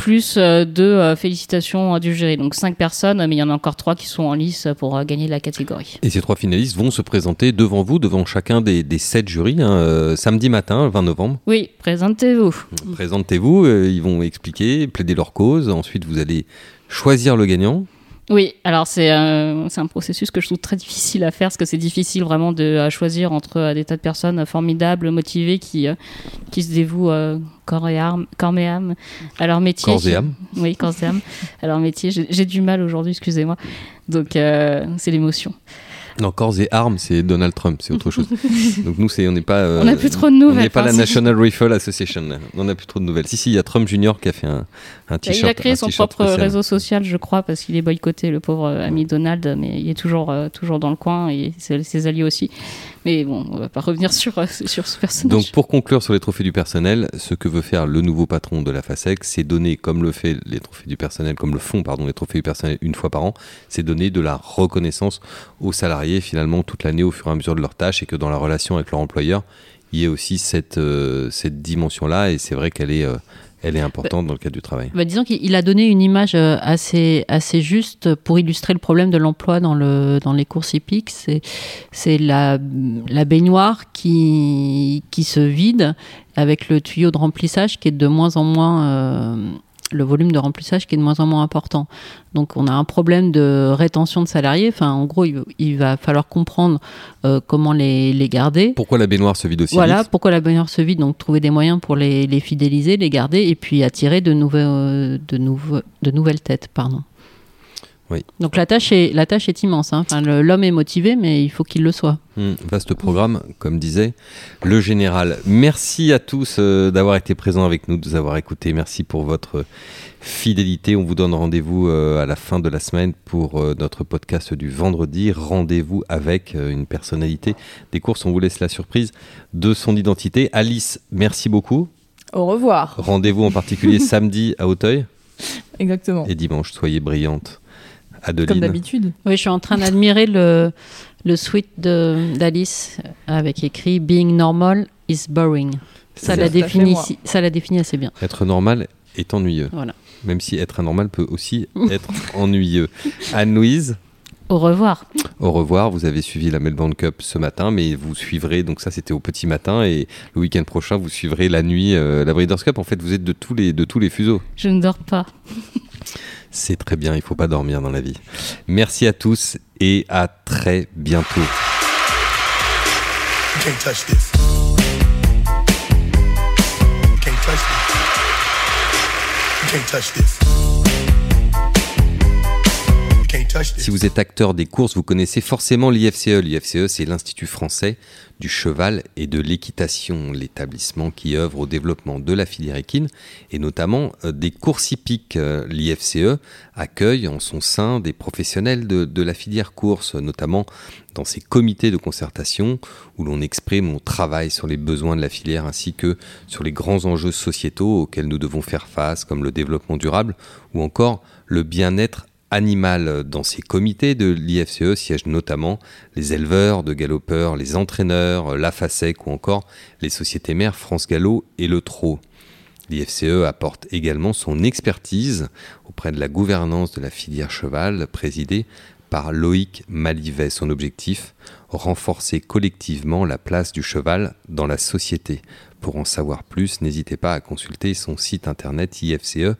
plus 0.00 0.36
euh, 0.38 0.64
deux 0.64 0.82
euh, 0.82 1.14
félicitations 1.14 1.94
euh, 1.94 1.98
du 1.98 2.14
jury. 2.14 2.38
Donc 2.38 2.54
cinq 2.54 2.76
personnes, 2.76 3.24
mais 3.26 3.36
il 3.36 3.38
y 3.38 3.42
en 3.42 3.50
a 3.50 3.52
encore 3.52 3.76
trois 3.76 3.94
qui 3.94 4.06
sont 4.06 4.22
en 4.22 4.32
lice 4.32 4.66
pour 4.78 5.04
gagner 5.04 5.28
la 5.28 5.40
catégorie. 5.40 5.98
Et 6.02 6.08
ces 6.08 6.22
trois 6.22 6.36
finalistes 6.36 6.74
vont 6.74 6.90
se 6.90 7.02
présenter 7.02 7.52
devant 7.52 7.82
vous, 7.82 7.98
devant 7.98 8.24
chacun 8.24 8.62
des, 8.62 8.82
des 8.82 8.98
sept 8.98 9.28
jurys, 9.28 9.60
hein, 9.60 10.14
samedi 10.16 10.48
matin, 10.48 10.84
le 10.84 10.90
20 10.90 11.02
novembre. 11.02 11.38
Oui, 11.46 11.68
présentez-vous. 11.78 12.54
Présentez-vous, 12.94 13.66
ils 13.66 14.00
vont 14.00 14.22
expliquer, 14.22 14.86
plaider 14.86 15.14
leur 15.14 15.34
cause. 15.34 15.68
Ensuite, 15.68 16.06
vous 16.06 16.18
allez 16.18 16.46
choisir 16.88 17.36
le 17.36 17.44
gagnant. 17.44 17.84
Oui, 18.30 18.54
alors 18.62 18.86
c'est 18.86 19.10
euh, 19.10 19.68
c'est 19.68 19.80
un 19.80 19.88
processus 19.88 20.30
que 20.30 20.40
je 20.40 20.46
trouve 20.46 20.58
très 20.58 20.76
difficile 20.76 21.24
à 21.24 21.32
faire 21.32 21.48
parce 21.48 21.56
que 21.56 21.64
c'est 21.64 21.76
difficile 21.76 22.22
vraiment 22.22 22.52
de 22.52 22.88
choisir 22.88 23.32
entre 23.32 23.56
euh, 23.58 23.74
des 23.74 23.84
tas 23.84 23.96
de 23.96 24.00
personnes 24.00 24.46
formidables, 24.46 25.10
motivées 25.10 25.58
qui, 25.58 25.88
euh, 25.88 25.96
qui 26.52 26.62
se 26.62 26.72
dévouent 26.72 27.10
euh, 27.10 27.38
corps, 27.66 27.88
et 27.88 27.98
âme, 27.98 28.26
corps 28.38 28.56
et 28.56 28.68
âme 28.68 28.94
à 29.40 29.48
leur 29.48 29.60
métier. 29.60 29.92
Corps 29.92 30.06
et 30.06 30.14
âme. 30.14 30.34
Oui, 30.56 30.76
corps 30.76 30.94
et 31.02 31.06
âme 31.06 31.20
à 31.60 31.66
leur 31.66 31.80
métier. 31.80 32.10
J'ai 32.12 32.44
du 32.46 32.60
mal 32.60 32.80
aujourd'hui, 32.82 33.10
excusez-moi. 33.10 33.56
Donc 34.08 34.36
euh, 34.36 34.86
c'est 34.96 35.10
l'émotion. 35.10 35.52
Non, 36.20 36.32
Corps 36.32 36.58
et 36.60 36.68
Armes, 36.70 36.98
c'est 36.98 37.22
Donald 37.22 37.54
Trump, 37.54 37.80
c'est 37.82 37.92
autre 37.92 38.10
chose. 38.10 38.28
Donc 38.84 38.98
nous, 38.98 39.08
c'est 39.08 39.28
on 39.28 39.32
n'est 39.32 39.40
pas. 39.40 39.80
on 39.80 39.84
n'a 39.84 39.96
plus 39.96 40.10
trop 40.10 40.28
de 40.30 40.34
nouvelles. 40.34 40.58
On 40.58 40.62
n'est 40.62 40.68
pas 40.68 40.82
la 40.82 40.92
National 40.92 41.38
Rifle 41.38 41.72
Association. 41.72 42.22
On 42.56 42.64
n'a 42.64 42.74
plus 42.74 42.86
trop 42.86 43.00
de 43.00 43.04
nouvelles. 43.04 43.26
Si, 43.26 43.36
si, 43.36 43.50
il 43.50 43.54
y 43.54 43.58
a 43.58 43.62
Trump 43.62 43.86
Junior 43.86 44.20
qui 44.20 44.28
a 44.28 44.32
fait 44.32 44.46
un, 44.46 44.66
un 45.08 45.18
t-shirt. 45.18 45.42
Il 45.42 45.48
a 45.48 45.54
créé 45.54 45.76
son 45.76 45.88
propre 45.88 46.24
réseau 46.24 46.62
social, 46.62 47.04
je 47.04 47.16
crois, 47.16 47.42
parce 47.42 47.62
qu'il 47.62 47.76
est 47.76 47.82
boycotté, 47.82 48.30
le 48.30 48.40
pauvre 48.40 48.68
ami 48.68 49.04
Donald, 49.04 49.54
mais 49.58 49.80
il 49.80 49.88
est 49.88 49.94
toujours, 49.94 50.34
toujours 50.52 50.78
dans 50.78 50.90
le 50.90 50.96
coin 50.96 51.28
et 51.28 51.52
ses 51.58 52.06
alliés 52.06 52.24
aussi. 52.24 52.50
Mais 53.04 53.24
bon, 53.24 53.46
on 53.50 53.58
va 53.58 53.68
pas 53.68 53.80
revenir 53.80 54.12
sur, 54.12 54.38
euh, 54.38 54.46
sur 54.46 54.86
ce 54.86 54.98
personnage. 54.98 55.30
Donc 55.30 55.52
pour 55.52 55.68
conclure 55.68 56.02
sur 56.02 56.12
les 56.12 56.20
trophées 56.20 56.44
du 56.44 56.52
personnel, 56.52 57.08
ce 57.16 57.34
que 57.34 57.48
veut 57.48 57.62
faire 57.62 57.86
le 57.86 58.00
nouveau 58.02 58.26
patron 58.26 58.62
de 58.62 58.70
la 58.70 58.82
FASEC, 58.82 59.24
c'est 59.24 59.44
donner, 59.44 59.76
comme 59.76 60.02
le 60.02 60.12
fait 60.12 60.36
les 60.44 60.60
trophées 60.60 60.88
du 60.88 60.96
personnel, 60.96 61.34
comme 61.34 61.52
le 61.52 61.58
font 61.58 61.82
les 62.06 62.12
trophées 62.12 62.38
du 62.38 62.42
personnel 62.42 62.78
une 62.82 62.94
fois 62.94 63.10
par 63.10 63.24
an, 63.24 63.34
c'est 63.68 63.82
donner 63.82 64.10
de 64.10 64.20
la 64.20 64.36
reconnaissance 64.36 65.20
aux 65.60 65.72
salariés 65.72 66.20
finalement 66.20 66.62
toute 66.62 66.84
l'année 66.84 67.02
au 67.02 67.10
fur 67.10 67.28
et 67.28 67.30
à 67.30 67.34
mesure 67.34 67.54
de 67.54 67.60
leurs 67.60 67.74
tâches 67.74 68.02
et 68.02 68.06
que 68.06 68.16
dans 68.16 68.30
la 68.30 68.36
relation 68.36 68.76
avec 68.76 68.90
leur 68.90 69.00
employeur, 69.00 69.42
il 69.92 70.00
y 70.00 70.04
ait 70.04 70.08
aussi 70.08 70.38
cette, 70.38 70.78
euh, 70.78 71.30
dimension-là 71.44 72.30
et 72.30 72.38
c'est 72.38 72.54
vrai 72.54 72.70
qu'elle 72.70 72.90
est... 72.90 73.04
Euh, 73.04 73.16
elle 73.62 73.76
est 73.76 73.80
importante 73.80 74.26
dans 74.26 74.32
le 74.32 74.38
cadre 74.38 74.54
du 74.54 74.62
travail. 74.62 74.90
Bah, 74.94 75.04
disons 75.04 75.24
qu'il 75.24 75.54
a 75.54 75.62
donné 75.62 75.86
une 75.86 76.00
image 76.00 76.34
euh, 76.34 76.56
assez, 76.60 77.24
assez 77.28 77.60
juste 77.60 78.14
pour 78.14 78.38
illustrer 78.38 78.72
le 78.72 78.78
problème 78.78 79.10
de 79.10 79.18
l'emploi 79.18 79.60
dans, 79.60 79.74
le, 79.74 80.18
dans 80.22 80.32
les 80.32 80.44
courses 80.44 80.74
hippiques. 80.74 81.10
C'est 81.10 82.18
la, 82.18 82.58
la 83.08 83.24
baignoire 83.24 83.92
qui, 83.92 85.02
qui 85.10 85.24
se 85.24 85.40
vide 85.40 85.94
avec 86.36 86.68
le 86.68 86.80
tuyau 86.80 87.10
de 87.10 87.18
remplissage 87.18 87.78
qui 87.78 87.88
est 87.88 87.92
de 87.92 88.06
moins 88.06 88.36
en 88.36 88.44
moins 88.44 88.84
euh, 88.84 89.52
le 89.92 90.04
volume 90.04 90.32
de 90.32 90.38
remplissage 90.38 90.86
qui 90.86 90.94
est 90.94 90.98
de 90.98 91.02
moins 91.02 91.18
en 91.18 91.26
moins 91.26 91.42
important. 91.42 91.86
Donc 92.34 92.56
on 92.56 92.66
a 92.66 92.72
un 92.72 92.84
problème 92.84 93.32
de 93.32 93.72
rétention 93.72 94.22
de 94.22 94.28
salariés. 94.28 94.68
Enfin, 94.68 94.90
en 94.90 95.06
gros, 95.06 95.24
il, 95.24 95.76
va 95.76 95.96
falloir 95.96 96.28
comprendre 96.28 96.80
euh, 97.24 97.40
comment 97.44 97.72
les, 97.72 98.12
les, 98.12 98.28
garder. 98.28 98.72
Pourquoi 98.74 98.98
la 98.98 99.06
baignoire 99.06 99.36
se 99.36 99.48
vide 99.48 99.62
aussi 99.62 99.74
Voilà, 99.74 100.04
pourquoi 100.04 100.30
la 100.30 100.40
baignoire 100.40 100.68
se 100.68 100.82
vide? 100.82 101.00
Donc 101.00 101.18
trouver 101.18 101.40
des 101.40 101.50
moyens 101.50 101.80
pour 101.80 101.96
les, 101.96 102.26
les 102.26 102.40
fidéliser, 102.40 102.96
les 102.96 103.10
garder 103.10 103.48
et 103.48 103.54
puis 103.54 103.82
attirer 103.82 104.20
de, 104.20 104.32
nouvelles, 104.32 105.20
de, 105.26 105.38
nouveau, 105.38 105.80
de 106.02 106.10
nouvelles 106.10 106.40
têtes. 106.40 106.68
Pardon. 106.72 107.02
Donc 108.40 108.56
la 108.56 108.66
tâche 108.66 108.92
est, 108.92 109.12
la 109.12 109.26
tâche 109.26 109.48
est 109.48 109.62
immense. 109.62 109.92
Hein. 109.92 110.00
Enfin, 110.00 110.20
l'homme 110.20 110.64
est 110.64 110.70
motivé, 110.70 111.16
mais 111.16 111.44
il 111.44 111.48
faut 111.48 111.64
qu'il 111.64 111.82
le 111.82 111.92
soit. 111.92 112.18
Mmh, 112.36 112.52
vaste 112.70 112.94
programme, 112.94 113.42
comme 113.58 113.78
disait 113.78 114.14
le 114.64 114.80
général. 114.80 115.38
Merci 115.46 116.12
à 116.12 116.18
tous 116.18 116.56
euh, 116.58 116.90
d'avoir 116.90 117.16
été 117.16 117.34
présents 117.34 117.64
avec 117.64 117.88
nous, 117.88 117.96
de 117.96 118.08
nous 118.08 118.14
avoir 118.16 118.36
écoutés. 118.36 118.72
Merci 118.72 119.04
pour 119.04 119.24
votre 119.24 119.64
fidélité. 120.20 120.96
On 120.96 121.04
vous 121.04 121.14
donne 121.14 121.34
rendez-vous 121.34 121.88
euh, 121.88 122.22
à 122.22 122.26
la 122.26 122.36
fin 122.36 122.60
de 122.60 122.68
la 122.68 122.80
semaine 122.80 123.12
pour 123.24 123.60
euh, 123.60 123.74
notre 123.78 124.04
podcast 124.04 124.54
du 124.54 124.68
vendredi. 124.68 125.32
Rendez-vous 125.32 126.02
avec 126.08 126.54
une 126.54 126.86
personnalité 126.86 127.54
des 127.92 128.00
courses. 128.00 128.24
On 128.26 128.32
vous 128.32 128.40
laisse 128.40 128.60
la 128.60 128.68
surprise 128.68 129.12
de 129.54 129.74
son 129.74 129.96
identité. 129.96 130.50
Alice, 130.52 131.00
merci 131.12 131.48
beaucoup. 131.48 131.88
Au 132.32 132.46
revoir. 132.46 132.94
Rendez-vous 132.98 133.44
en 133.44 133.50
particulier 133.50 133.98
samedi 134.00 134.54
à 134.58 134.68
Auteuil. 134.68 135.06
Exactement. 135.78 136.26
Et 136.26 136.34
dimanche, 136.34 136.72
soyez 136.72 137.00
brillante. 137.00 137.59
Comme 138.24 138.60
d'habitude. 138.60 139.12
Oui, 139.24 139.32
je 139.32 139.36
suis 139.36 139.48
en 139.48 139.58
train 139.58 139.78
d'admirer 139.78 140.26
le, 140.26 140.72
le 141.24 141.36
suite 141.36 141.68
d'Alice 141.78 142.98
avec 143.26 143.64
écrit 143.64 144.00
Being 144.00 144.36
normal 144.36 144.86
is 145.08 145.26
boring. 145.28 145.72
Ça 146.16 146.36
la, 146.36 146.48
définit, 146.48 146.96
ça 147.24 147.40
la 147.40 147.50
définit 147.50 147.80
assez 147.80 147.96
bien. 147.96 148.10
Être 148.20 148.44
normal 148.44 148.88
est 149.16 149.32
ennuyeux. 149.32 149.70
Voilà. 149.72 149.94
Même 150.24 150.40
si 150.40 150.56
être 150.56 150.80
anormal 150.80 151.08
peut 151.08 151.26
aussi 151.30 151.66
être 151.90 152.08
ennuyeux. 152.34 152.88
Anne-Louise 153.32 153.96
au 154.50 154.58
revoir. 154.58 155.04
Au 155.38 155.52
revoir. 155.52 155.92
Vous 155.92 156.06
avez 156.06 156.22
suivi 156.22 156.50
la 156.50 156.58
Melbourne 156.58 156.96
Cup 156.96 157.22
ce 157.22 157.38
matin, 157.38 157.70
mais 157.70 157.94
vous 157.94 158.16
suivrez, 158.16 158.64
donc 158.64 158.80
ça 158.80 158.90
c'était 158.90 159.12
au 159.12 159.20
petit 159.20 159.46
matin, 159.46 159.84
et 159.84 160.08
le 160.34 160.40
week-end 160.40 160.64
prochain, 160.64 160.96
vous 160.96 161.08
suivrez 161.08 161.48
la 161.48 161.62
nuit 161.62 161.94
euh, 161.94 162.24
la 162.24 162.34
Breeders' 162.34 162.64
Cup. 162.64 162.78
En 162.78 162.82
fait, 162.82 163.00
vous 163.00 163.12
êtes 163.12 163.22
de 163.22 163.30
tous 163.30 163.54
les, 163.54 163.72
de 163.72 163.84
tous 163.84 164.00
les 164.00 164.10
fuseaux. 164.10 164.42
Je 164.56 164.68
ne 164.68 164.80
dors 164.80 164.98
pas. 164.98 165.24
C'est 166.50 166.76
très 166.76 166.96
bien, 166.96 167.12
il 167.14 167.18
ne 167.18 167.22
faut 167.22 167.34
pas 167.34 167.46
dormir 167.46 167.80
dans 167.80 167.90
la 167.90 168.00
vie. 168.00 168.16
Merci 168.66 169.06
à 169.06 169.12
tous 169.12 169.58
et 169.78 170.06
à 170.08 170.28
très 170.28 170.88
bientôt. 170.96 171.40
Si 183.76 183.90
vous 183.90 184.06
êtes 184.06 184.18
acteur 184.18 184.54
des 184.54 184.66
courses, 184.66 184.96
vous 184.96 185.04
connaissez 185.04 185.40
forcément 185.40 185.90
l'IFCE. 185.90 186.40
L'IFCE, 186.42 186.88
c'est 186.88 187.04
l'Institut 187.04 187.46
français 187.46 187.96
du 188.40 188.48
cheval 188.48 189.04
et 189.16 189.28
de 189.28 189.40
l'équitation, 189.40 190.32
l'établissement 190.32 191.12
qui 191.12 191.36
œuvre 191.36 191.60
au 191.60 191.66
développement 191.66 192.18
de 192.18 192.32
la 192.32 192.44
filière 192.44 192.74
équine 192.74 193.06
et 193.52 193.60
notamment 193.60 194.12
euh, 194.24 194.32
des 194.32 194.50
courses 194.50 194.90
hippiques. 194.90 195.36
Euh, 195.36 195.64
L'IFCE 195.68 196.40
accueille 196.74 197.28
en 197.28 197.38
son 197.38 197.60
sein 197.60 198.00
des 198.00 198.12
professionnels 198.12 198.88
de, 198.88 199.22
la 199.22 199.34
filière 199.34 199.74
course, 199.74 200.16
notamment 200.16 200.66
dans 201.14 201.24
ses 201.24 201.40
comités 201.40 201.92
de 201.92 201.98
concertation 201.98 202.80
où 203.16 203.24
l'on 203.24 203.42
exprime, 203.42 203.94
on 203.94 204.00
travaille 204.00 204.50
sur 204.50 204.66
les 204.66 204.76
besoins 204.76 205.14
de 205.14 205.20
la 205.20 205.28
filière 205.28 205.66
ainsi 205.66 205.92
que 205.92 206.16
sur 206.48 206.64
les 206.64 206.72
grands 206.72 207.04
enjeux 207.04 207.32
sociétaux 207.32 208.02
auxquels 208.02 208.26
nous 208.26 208.38
devons 208.38 208.62
faire 208.62 208.88
face, 208.88 209.24
comme 209.24 209.44
le 209.44 209.52
développement 209.52 209.98
durable 209.98 210.34
ou 210.74 210.82
encore 210.82 211.22
le 211.46 211.62
bien-être 211.62 212.26
animal. 212.50 213.24
Dans 213.24 213.42
ces 213.42 213.62
comités 213.62 214.14
de 214.14 214.30
l'IFCE 214.30 214.94
siègent 214.94 215.26
notamment 215.26 215.78
les 216.16 216.32
éleveurs 216.32 216.82
de 216.82 216.92
galopeurs, 216.92 217.56
les 217.56 217.76
entraîneurs, 217.76 218.56
la 218.56 218.72
FASEC 218.72 219.26
ou 219.26 219.30
encore 219.30 219.66
les 220.00 220.10
sociétés 220.10 220.54
mères 220.54 220.76
France 220.76 221.06
Gallo 221.06 221.44
et 221.58 221.68
le 221.68 221.80
Trot. 221.80 222.18
L'IFCE 222.88 223.44
apporte 223.46 223.86
également 223.92 224.32
son 224.32 224.64
expertise 224.64 225.48
auprès 225.84 226.10
de 226.10 226.18
la 226.18 226.28
gouvernance 226.28 226.92
de 226.92 227.00
la 227.00 227.10
filière 227.10 227.50
cheval 227.50 228.06
présidée 228.08 228.66
par 229.10 229.32
Loïc 229.32 229.84
Malivet. 229.88 230.50
Son 230.50 230.70
objectif, 230.70 231.34
renforcer 231.68 232.40
collectivement 232.40 233.24
la 233.24 233.38
place 233.38 233.72
du 233.72 233.82
cheval 233.82 234.34
dans 234.48 234.66
la 234.66 234.78
société. 234.78 235.42
Pour 235.80 235.96
en 235.96 236.04
savoir 236.04 236.42
plus, 236.42 236.80
n'hésitez 236.80 237.16
pas 237.16 237.34
à 237.34 237.40
consulter 237.40 237.94
son 237.94 238.16
site 238.16 238.48
internet 238.48 239.02
ifce.fr. 239.02 239.56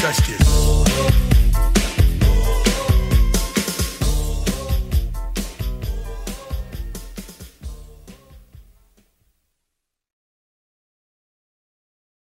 Can't 0.00 0.14
touch 0.16 0.28
this. 0.28 0.39